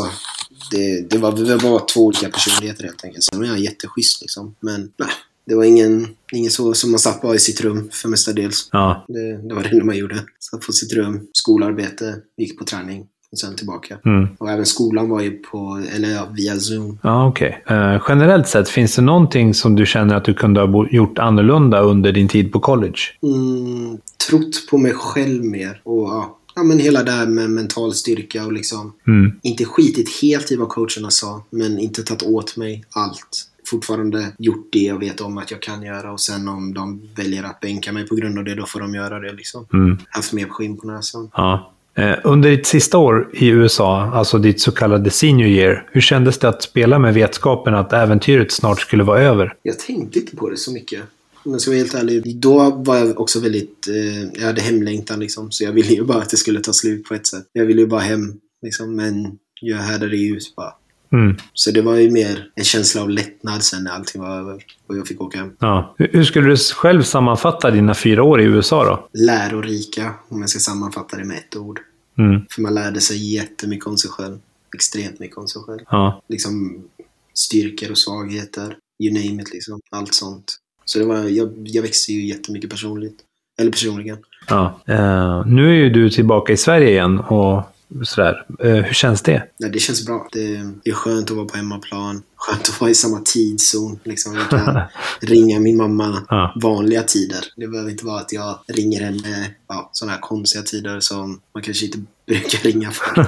det, 0.71 1.09
det, 1.09 1.17
var, 1.17 1.31
det 1.31 1.55
var 1.55 1.85
två 1.93 2.05
olika 2.05 2.29
personligheter 2.29 2.83
helt 2.83 3.05
enkelt. 3.05 3.23
Sen 3.23 3.39
var 3.39 3.47
jag 3.47 3.59
jätteschysst 3.59 4.21
liksom. 4.21 4.55
Men 4.59 4.91
nej, 4.97 5.09
det 5.45 5.55
var 5.55 5.63
ingen, 5.63 6.07
ingen 6.33 6.51
så 6.51 6.73
som 6.73 6.91
man 6.91 6.99
satt 6.99 7.21
bara 7.21 7.35
i 7.35 7.39
sitt 7.39 7.61
rum 7.61 7.89
för 7.91 8.09
mestadels. 8.09 8.69
Ja. 8.71 9.05
Det, 9.07 9.47
det 9.47 9.55
var 9.55 9.63
det 9.63 9.69
enda 9.69 9.85
man 9.85 9.97
gjorde. 9.97 10.23
Satt 10.39 10.61
på 10.61 10.71
sitt 10.71 10.93
rum, 10.93 11.27
skolarbete, 11.33 12.15
gick 12.37 12.59
på 12.59 12.65
träning 12.65 13.05
och 13.31 13.39
sen 13.39 13.55
tillbaka. 13.55 13.97
Mm. 14.05 14.27
Och 14.37 14.49
även 14.49 14.65
skolan 14.65 15.09
var 15.09 15.21
ju 15.21 15.31
på, 15.31 15.83
eller 15.95 16.09
ja, 16.09 16.27
via 16.31 16.55
Zoom. 16.55 16.99
Ja, 17.03 17.27
okej. 17.27 17.63
Eh, 17.67 18.03
generellt 18.07 18.47
sett, 18.47 18.69
finns 18.69 18.95
det 18.95 19.01
någonting 19.01 19.53
som 19.53 19.75
du 19.75 19.85
känner 19.85 20.15
att 20.15 20.25
du 20.25 20.33
kunde 20.33 20.61
ha 20.61 20.87
gjort 20.91 21.19
annorlunda 21.19 21.79
under 21.79 22.11
din 22.11 22.27
tid 22.27 22.51
på 22.51 22.59
college? 22.59 22.99
mm, 23.23 23.97
trott 24.29 24.67
på 24.69 24.77
mig 24.77 24.93
själv 24.93 25.43
mer. 25.43 25.81
Och 25.83 26.07
ja, 26.07 26.36
ja, 26.57 26.63
men 26.63 26.79
hela 26.79 27.03
det 27.03 27.11
här 27.11 27.25
med 27.27 27.49
mental 27.49 27.93
styrka 27.93 28.45
och 28.45 28.53
liksom 28.53 28.93
Mm. 29.07 29.31
inte 29.43 29.65
skitit 29.65 30.21
helt 30.21 30.51
i 30.51 30.55
vad 30.55 30.69
coacherna 30.69 31.09
sa, 31.09 31.43
men 31.49 31.79
inte 31.79 32.03
tagit 32.03 32.23
åt 32.23 32.57
mig 32.57 32.83
allt. 32.89 33.43
Fortfarande 33.69 34.31
gjort 34.37 34.67
det 34.71 34.79
jag 34.79 34.99
vet 34.99 35.21
om 35.21 35.37
att 35.37 35.51
jag 35.51 35.61
kan 35.61 35.83
göra 35.83 36.11
och 36.11 36.19
sen 36.21 36.47
om 36.47 36.73
de 36.73 37.01
väljer 37.15 37.43
att 37.43 37.59
bänka 37.59 37.91
mig 37.91 38.07
på 38.07 38.15
grund 38.15 38.37
av 38.37 38.43
det, 38.43 38.55
då 38.55 38.65
får 38.65 38.79
de 38.79 38.95
göra 38.95 39.19
det 39.19 39.33
liksom. 39.33 39.65
Mm. 39.73 39.97
Haft 40.09 40.33
mer 40.33 40.47
skinn 40.47 40.77
på 40.77 40.87
näsan. 40.87 41.29
Ja. 41.33 41.73
Eh, 41.95 42.15
under 42.23 42.49
ditt 42.49 42.67
sista 42.67 42.97
år 42.97 43.29
i 43.33 43.47
USA, 43.47 44.01
alltså 44.13 44.37
ditt 44.37 44.61
så 44.61 44.71
kallade 44.71 45.09
senior 45.09 45.47
year, 45.49 45.89
hur 45.91 46.01
kändes 46.01 46.37
det 46.39 46.49
att 46.49 46.63
spela 46.63 46.99
med 46.99 47.13
vetskapen 47.13 47.75
att 47.75 47.93
äventyret 47.93 48.51
snart 48.51 48.79
skulle 48.79 49.03
vara 49.03 49.21
över? 49.21 49.53
Jag 49.63 49.79
tänkte 49.79 50.19
inte 50.19 50.35
på 50.35 50.49
det 50.49 50.57
så 50.57 50.71
mycket. 50.71 51.01
Om 51.47 51.51
jag 51.53 51.61
ska 51.61 51.71
vara 51.71 51.77
helt 51.77 51.93
ärlig. 51.93 52.35
Då 52.39 52.71
var 52.71 52.97
jag 52.97 53.19
också 53.19 53.39
väldigt... 53.39 53.87
Eh, 53.87 54.23
jag 54.23 54.45
hade 54.45 54.61
hemlängtan 54.61 55.19
liksom. 55.19 55.51
Så 55.51 55.63
jag 55.63 55.71
ville 55.71 55.93
ju 55.93 56.03
bara 56.03 56.21
att 56.21 56.29
det 56.29 56.37
skulle 56.37 56.59
ta 56.59 56.73
slut 56.73 57.03
på 57.07 57.13
ett 57.13 57.27
sätt. 57.27 57.45
Jag 57.53 57.65
ville 57.65 57.81
ju 57.81 57.87
bara 57.87 58.01
hem. 58.01 58.33
Liksom, 58.61 58.95
men 58.95 59.37
jag 59.61 59.77
härdade 59.77 60.17
ut 60.17 60.53
bara. 60.55 60.73
Mm. 61.11 61.35
Så 61.53 61.71
det 61.71 61.81
var 61.81 61.95
ju 61.95 62.11
mer 62.11 62.51
en 62.55 62.63
känsla 62.63 63.01
av 63.01 63.09
lättnad 63.09 63.63
sen 63.63 63.83
när 63.83 63.91
allting 63.91 64.21
var 64.21 64.37
över. 64.39 64.63
Och 64.87 64.97
jag 64.97 65.07
fick 65.07 65.21
åka 65.21 65.37
hem. 65.39 65.51
Ja. 65.59 65.95
Hur- 65.97 66.09
Hur 66.13 66.23
skulle 66.23 66.47
du 66.49 66.57
själv 66.57 67.03
sammanfatta 67.03 67.71
dina 67.71 67.95
fyra 67.95 68.23
år 68.23 68.41
i 68.41 68.43
USA 68.43 68.85
då? 68.85 69.09
Lärorika, 69.19 70.13
om 70.29 70.41
jag 70.41 70.49
ska 70.49 70.59
sammanfatta 70.59 71.17
det 71.17 71.23
med 71.25 71.37
ett 71.37 71.55
ord. 71.55 71.79
Mm. 72.17 72.41
För 72.49 72.61
man 72.61 72.73
lärde 72.73 73.01
sig 73.01 73.33
jättemycket 73.33 73.87
om 73.87 73.97
sig 73.97 74.11
själv. 74.11 74.37
Extremt 74.75 75.19
mycket 75.19 75.37
om 75.37 75.47
sig 75.47 75.61
själv. 75.61 75.79
Ja. 75.89 76.21
Liksom 76.29 76.83
styrkor 77.33 77.91
och 77.91 77.97
svagheter. 77.97 78.77
You 79.03 79.13
name 79.13 79.41
it 79.41 79.53
liksom. 79.53 79.79
Allt 79.91 80.13
sånt. 80.13 80.55
Så 80.87 80.99
det 80.99 81.05
var, 81.05 81.17
jag, 81.23 81.53
jag 81.67 81.81
växte 81.81 82.13
ju 82.13 82.25
jättemycket 82.27 82.69
personligt. 82.69 83.19
Eller 83.59 83.71
personligen. 83.71 84.17
ja. 84.47 84.81
Eh, 84.85 85.45
nu 85.47 85.69
är 85.69 85.73
ju 85.73 85.89
du 85.89 86.09
tillbaka 86.09 86.53
i 86.53 86.57
Sverige 86.57 86.89
igen 86.89 87.19
och 87.19 87.63
sådär. 88.03 88.45
Eh, 88.59 88.71
hur 88.75 88.93
känns 88.93 89.21
det? 89.21 89.43
Nej, 89.57 89.69
det 89.71 89.79
känns 89.79 90.05
bra. 90.05 90.27
Det, 90.31 90.47
det 90.83 90.89
är 90.89 90.93
skönt 90.93 91.31
att 91.31 91.37
vara 91.37 91.45
på 91.47 91.57
hemmaplan. 91.57 92.21
Skönt 92.35 92.61
att 92.69 92.81
vara 92.81 92.91
i 92.91 92.95
samma 92.95 93.19
tidszon. 93.25 93.99
Liksom. 94.03 94.35
Jag 94.35 94.49
kan 94.49 94.81
ringa 95.29 95.59
min 95.59 95.77
mamma 95.77 96.23
Ja. 96.29 96.53
vanliga 96.61 97.03
tider. 97.03 97.39
Det 97.55 97.67
behöver 97.67 97.91
inte 97.91 98.05
vara 98.05 98.19
att 98.19 98.33
jag 98.33 98.59
ringer 98.67 99.01
henne 99.03 99.51
ja, 99.67 99.89
sådana 99.93 100.13
här 100.13 100.19
konstiga 100.21 100.63
tider 100.63 100.99
som 100.99 101.41
man 101.53 101.63
kanske 101.63 101.85
inte 101.85 101.97
brukar 102.27 102.59
ringa 102.63 102.91
för. 102.91 103.25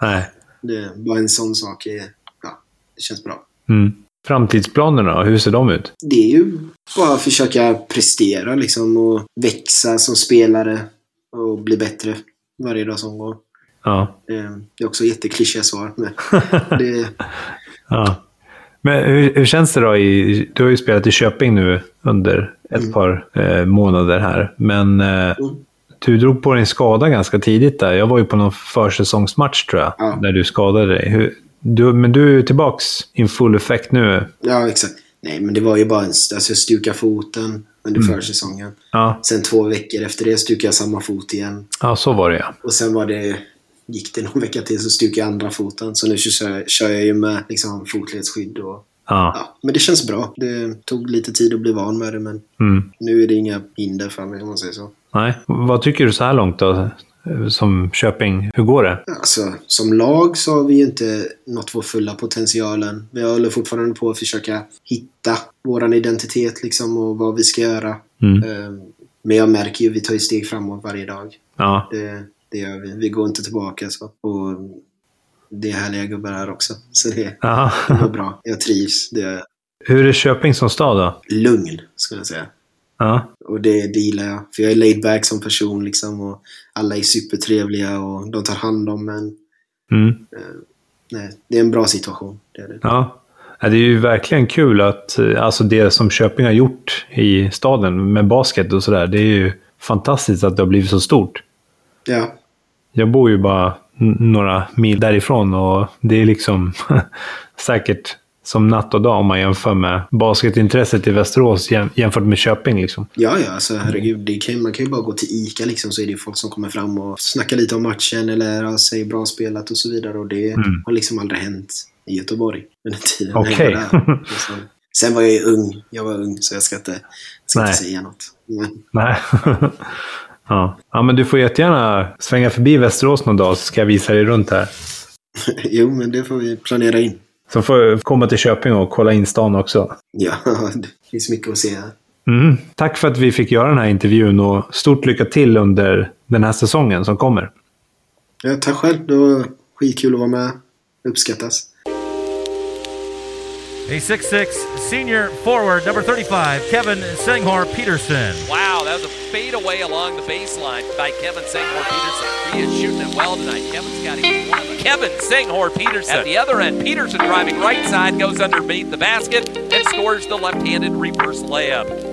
Nej. 0.02 0.30
det 0.60 0.90
var 0.96 1.18
en 1.18 1.28
sån 1.28 1.54
sak. 1.54 1.86
är- 1.86 2.10
Ja, 2.42 2.60
det 2.96 3.02
känns 3.02 3.24
bra. 3.24 3.46
Mm. 3.68 3.92
Framtidsplanerna? 4.26 5.22
Hur 5.24 5.38
ser 5.38 5.50
de 5.50 5.70
ut? 5.70 5.92
Det 6.10 6.16
är 6.16 6.30
ju 6.36 6.52
bara 6.96 7.14
att 7.14 7.22
försöka 7.22 7.74
prestera 7.94 8.54
liksom 8.54 8.96
och 8.96 9.22
växa 9.40 9.98
som 9.98 10.14
spelare 10.16 10.78
och 11.36 11.58
bli 11.58 11.76
bättre 11.76 12.14
varje 12.64 12.84
dag 12.84 12.98
som 12.98 13.18
går. 13.18 13.36
Ja. 13.84 14.00
Eh, 14.30 14.50
Det 14.78 14.84
är 14.84 14.86
också 14.86 15.04
jätteklyschiga 15.04 15.62
svar. 15.62 15.92
Men 15.96 16.10
det, 16.78 17.08
ja. 17.88 18.14
Men 18.82 19.04
hur, 19.04 19.34
hur 19.34 19.44
känns 19.44 19.72
det 19.72 19.80
då? 19.80 19.96
I, 19.96 20.50
du 20.54 20.62
har 20.62 20.70
ju 20.70 20.76
spelat 20.76 21.06
i 21.06 21.10
Köping 21.10 21.54
nu 21.54 21.80
under 22.02 22.54
ett 22.70 22.80
Mm. 22.80 22.92
par 22.92 23.26
eh, 23.34 23.64
månader 23.64 24.18
här. 24.18 24.54
Men 24.56 25.00
eh, 25.00 25.06
Mm. 25.38 25.56
du 25.98 26.18
drog 26.18 26.42
på 26.42 26.52
dig 26.52 26.60
en 26.60 26.66
skada 26.66 27.08
ganska 27.08 27.38
tidigt 27.38 27.78
där. 27.80 27.92
Jag 27.92 28.06
var 28.06 28.18
ju 28.18 28.24
på 28.24 28.36
någon 28.36 28.52
försäsongsmatch 28.52 29.64
tror 29.66 29.82
jag, 29.82 29.92
Ja. 29.98 30.18
när 30.22 30.32
du 30.32 30.44
skadade 30.44 30.86
dig. 30.94 31.08
Hur, 31.08 31.34
du, 31.60 31.92
men 31.92 32.12
du 32.12 32.38
är 32.38 32.42
tillbaks 32.42 32.84
in 33.12 33.28
full 33.28 33.54
effekt 33.54 33.92
nu. 33.92 34.26
Ja, 34.40 34.68
exakt. 34.68 34.94
Nej, 35.22 35.40
men 35.40 35.54
det 35.54 35.60
var 35.60 35.76
ju 35.76 35.84
bara 35.84 36.00
en... 36.00 36.06
Alltså 36.06 36.50
jag 36.50 36.56
stukade 36.56 36.96
foten 36.96 37.66
under 37.82 38.00
försäsongen. 38.00 38.70
Ja, 38.92 39.20
Sen 39.22 39.42
två 39.42 39.62
veckor 39.62 40.02
efter 40.02 40.24
det 40.24 40.36
stukade 40.38 40.66
jag 40.66 40.74
samma 40.74 41.00
fot 41.00 41.34
igen. 41.34 41.66
ja 41.80 41.96
så 41.96 42.12
var 42.12 42.30
det 42.30 42.38
ja. 42.38 42.54
Och 42.62 42.72
sen 42.72 42.94
var 42.94 43.06
det... 43.06 43.36
Gick 43.86 44.14
det 44.14 44.22
någon 44.22 44.40
vecka 44.40 44.62
till 44.62 44.78
så 44.82 44.90
stukade 44.90 45.20
jag 45.20 45.26
andra 45.32 45.50
foten. 45.50 45.96
Så 45.96 46.08
nu 46.08 46.16
kör, 46.16 46.64
kör 46.66 46.88
jag 46.90 47.04
ju 47.04 47.14
med 47.14 47.44
liksom, 47.48 47.86
fotledsskydd 47.86 48.58
och... 48.58 48.86
ja. 49.08 49.32
Ja, 49.34 49.58
men 49.62 49.72
det 49.72 49.78
känns 49.80 50.06
bra. 50.06 50.34
Det 50.36 50.84
tog 50.86 51.10
lite 51.10 51.32
tid 51.32 51.54
att 51.54 51.60
bli 51.60 51.72
van 51.72 51.98
med 51.98 52.12
det, 52.12 52.20
men 52.20 52.40
Mm. 52.60 52.90
nu 53.00 53.22
är 53.22 53.28
det 53.28 53.34
inga 53.34 53.60
hinder 53.76 54.08
för 54.08 54.26
mig 54.26 54.42
om 54.42 54.48
man 54.48 54.58
säger 54.58 54.72
så. 54.72 54.90
Nej. 55.14 55.34
Vad 55.46 55.82
tycker 55.82 56.06
du 56.06 56.12
så 56.12 56.24
här 56.24 56.32
långt 56.34 56.58
då? 56.58 56.90
Som 57.48 57.90
Köping, 57.92 58.50
hur 58.54 58.62
går 58.64 58.82
det? 58.84 59.04
Alltså, 59.06 59.54
som 59.66 59.92
lag 59.92 60.36
så 60.36 60.54
har 60.54 60.64
vi 60.64 60.74
ju 60.74 60.84
inte 60.84 61.28
nått 61.46 61.74
vår 61.74 61.82
fulla 61.82 62.14
potentialen. 62.14 63.08
Vi 63.10 63.22
håller 63.22 63.50
fortfarande 63.50 63.94
på 63.94 64.10
att 64.10 64.18
försöka 64.18 64.62
hitta 64.84 65.38
vår 65.64 65.94
identitet 65.94 66.62
liksom 66.62 66.96
och 66.96 67.18
vad 67.18 67.36
vi 67.36 67.42
ska 67.44 67.60
göra. 67.60 67.96
Mm. 68.22 68.42
Eh, 68.42 68.70
Men 69.22 69.36
jag 69.36 69.48
märker 69.48 69.84
ju, 69.84 69.90
vi 69.90 70.00
tar 70.00 70.12
ju 70.14 70.20
steg 70.20 70.48
framåt 70.48 70.84
varje 70.84 71.06
dag. 71.06 71.36
Ja, 71.56 71.88
Det, 71.92 72.24
det 72.50 72.58
gör 72.58 72.80
vi. 72.80 72.92
Vi 72.96 73.08
går 73.08 73.26
inte 73.28 73.42
tillbaka 73.42 73.90
så. 73.90 74.04
Och 74.04 74.60
det 75.48 75.70
är 75.70 75.74
härliga 75.74 76.04
gubbar 76.04 76.32
här 76.32 76.50
också. 76.50 76.74
Så 76.92 77.08
det, 77.08 77.36
ja. 77.40 77.72
det 77.88 77.94
var 77.94 78.08
bra. 78.08 78.40
Jag 78.42 78.60
trivs. 78.60 79.10
Det 79.10 79.22
är 79.22 79.42
Hur 79.84 80.06
är 80.06 80.12
Köping 80.12 80.54
som 80.54 80.70
stad 80.70 80.96
då? 80.96 81.34
lugn, 81.36 81.80
skulle 81.96 82.18
jag 82.20 82.26
säga. 82.26 82.46
Ja, 82.98 83.30
Och 83.50 83.60
det, 83.60 83.92
det 83.92 84.00
gillar 84.00 84.24
jag. 84.24 84.40
För 84.56 84.62
jag 84.62 84.72
är 84.72 84.76
laid 84.76 85.02
back 85.02 85.24
som 85.24 85.40
person 85.40 85.84
liksom. 85.84 86.20
Och 86.20 86.42
alla 86.72 86.96
är 86.96 87.02
supertrevliga 87.02 88.00
och 88.00 88.30
de 88.30 88.44
tar 88.44 88.54
hand 88.54 88.88
om 88.88 89.08
en. 89.08 89.36
mm. 89.90 90.14
Nej, 91.12 91.30
det 91.48 91.56
är 91.56 91.60
en 91.60 91.70
bra 91.70 91.86
situation. 91.86 92.40
Det 92.52 92.62
är 92.62 92.68
det. 92.68 92.78
Ja. 92.82 93.16
Ja, 93.60 93.68
Det 93.68 93.76
är 93.76 93.80
ju 93.80 93.98
verkligen 93.98 94.46
kul 94.46 94.80
att 94.80 95.18
eh, 95.18 95.42
alltså 95.44 95.64
det 95.64 95.90
som 95.90 96.10
Köping 96.10 96.46
har 96.46 96.52
gjort 96.52 97.06
i 97.10 97.50
staden 97.50 98.12
med 98.12 98.26
basket 98.26 98.72
och 98.72 98.82
sådär. 98.84 99.06
Det 99.06 99.18
är 99.18 99.22
ju 99.36 99.52
fantastiskt 99.80 100.44
att 100.44 100.56
det 100.56 100.62
har 100.62 100.68
blivit 100.68 100.90
så 100.90 101.00
stort. 101.00 101.42
Ja, 102.06 102.34
Jag 102.92 103.10
bor 103.10 103.30
ju 103.30 103.38
bara 103.38 103.74
några 104.18 104.68
mil 104.76 105.00
därifrån 105.00 105.54
och 105.54 105.86
det 106.00 106.22
är 106.22 106.24
liksom 106.24 106.72
säkert 107.66 108.16
som 108.50 108.68
natt 108.68 108.94
och 108.94 109.00
dag 109.02 109.20
om 109.20 109.26
man 109.26 109.40
jämför 109.40 109.74
med 109.74 110.02
basketintresset 110.10 111.06
i 111.06 111.10
Västerås 111.10 111.70
jäm- 111.70 111.88
jämfört 111.94 112.22
med 112.22 112.38
Köping. 112.38 112.80
Liksom. 112.80 113.06
ja, 113.14 113.36
ja 113.46 113.50
alltså, 113.52 113.76
herregud. 113.76 114.18
Det 114.18 114.34
kan, 114.36 114.62
man 114.62 114.72
kan 114.72 114.84
ju 114.86 114.90
bara 114.90 115.00
gå 115.00 115.12
till 115.12 115.28
ICA 115.30 115.64
liksom, 115.64 115.92
så 115.92 116.02
är 116.02 116.06
det 116.06 116.16
folk 116.16 116.36
som 116.36 116.50
kommer 116.50 116.68
fram 116.68 116.98
och 116.98 117.20
snackar 117.20 117.56
lite 117.56 117.74
om 117.74 117.82
matchen 117.82 118.28
eller 118.28 118.64
ja, 118.64 118.78
säger 118.78 119.04
bra 119.04 119.26
spelat 119.26 119.70
och 119.70 119.76
så 119.78 119.90
vidare. 119.90 120.18
Och 120.18 120.26
det 120.26 120.50
Mm. 120.50 120.82
har 120.86 120.92
liksom 120.92 121.18
aldrig 121.18 121.40
hänt 121.40 121.74
i 122.06 122.16
Göteborg 122.16 122.62
under 122.84 122.98
tiden. 123.18 123.42
Där. 123.42 124.20
Liksom, 124.30 124.54
Sen 124.96 125.14
var 125.14 125.22
jag 125.22 125.30
ju 125.32 125.42
ung. 125.42 125.82
Jag 125.90 126.04
var 126.04 126.14
ung, 126.14 126.36
så 126.40 126.54
jag 126.54 126.62
ska 126.62 126.76
inte, 126.76 127.00
ska 127.46 127.60
inte 127.60 127.70
Nej. 127.70 127.78
säga 127.78 128.00
något. 128.02 128.24
Men, 128.48 128.70
Nej. 128.92 129.16
ja. 130.48 130.78
ja, 130.92 131.02
men 131.02 131.16
du 131.16 131.24
får 131.24 131.38
jättegärna 131.38 132.08
svänga 132.18 132.50
förbi 132.50 132.76
Västerås 132.76 133.26
någon 133.26 133.36
dag 133.36 133.56
så 133.56 133.64
ska 133.64 133.80
jag 133.80 133.86
visa 133.86 134.12
dig 134.12 134.24
runt 134.24 134.50
här. 134.50 134.68
jo, 135.64 135.90
men 135.94 136.10
det 136.12 136.24
får 136.24 136.36
vi 136.36 136.56
planera 136.56 136.98
in. 137.00 137.18
Så 137.52 137.62
får 137.62 137.78
jag 137.78 138.02
komma 138.02 138.26
till 138.26 138.38
Köping 138.38 138.72
och 138.72 138.90
kolla 138.90 139.12
in 139.12 139.26
stan 139.26 139.54
också. 139.54 139.96
Ja, 140.10 140.32
det 140.74 140.88
finns 141.10 141.30
mycket 141.30 141.52
att 141.52 141.58
se 141.58 141.74
här. 141.74 141.90
Mm. 142.26 142.56
Tack 142.74 142.96
för 142.98 143.08
att 143.08 143.18
vi 143.18 143.32
fick 143.32 143.52
göra 143.52 143.68
den 143.68 143.78
här 143.78 143.88
intervjun 143.88 144.40
och 144.40 144.74
stort 144.74 145.06
lycka 145.06 145.24
till 145.24 145.56
under 145.56 146.12
den 146.26 146.44
här 146.44 146.52
säsongen 146.52 147.04
som 147.04 147.16
kommer. 147.16 147.50
Ja, 148.42 148.56
tack 148.60 148.74
själv. 148.74 149.06
Det 149.06 149.16
var 149.16 149.44
skitkul 149.74 150.14
att 150.14 150.20
vara 150.20 150.30
med. 150.30 150.50
Uppskattas. 151.08 151.69
A 153.90 153.94
6'6 153.94 154.78
senior 154.78 155.30
forward, 155.42 155.84
number 155.84 156.00
35, 156.00 156.62
Kevin 156.68 157.00
Senghor 157.16 157.66
Peterson. 157.74 158.36
Wow, 158.48 158.82
that 158.84 158.94
was 158.94 159.04
a 159.04 159.08
fade 159.08 159.52
away 159.54 159.80
along 159.80 160.14
the 160.14 160.22
baseline 160.22 160.84
by 160.96 161.10
Kevin 161.20 161.42
Singhor 161.42 161.82
Peterson. 161.82 162.52
He 162.52 162.60
is 162.60 162.80
shooting 162.80 163.00
it 163.00 163.16
well 163.16 163.34
tonight. 163.34 163.68
Kevin's 163.72 164.04
got 164.04 164.18
him 164.20 164.48
one. 164.48 164.78
Kevin 164.78 165.10
Singhor 165.18 165.76
Peterson 165.76 166.18
at 166.18 166.24
the 166.24 166.38
other 166.38 166.60
end. 166.60 166.82
Peterson 166.82 167.18
driving 167.18 167.58
right 167.58 167.84
side 167.86 168.16
goes 168.16 168.40
underneath 168.40 168.92
the 168.92 168.96
basket 168.96 169.56
and 169.58 169.84
scores 169.88 170.24
the 170.28 170.36
left-handed 170.36 170.92
reverse 170.92 171.42
layup. 171.42 172.09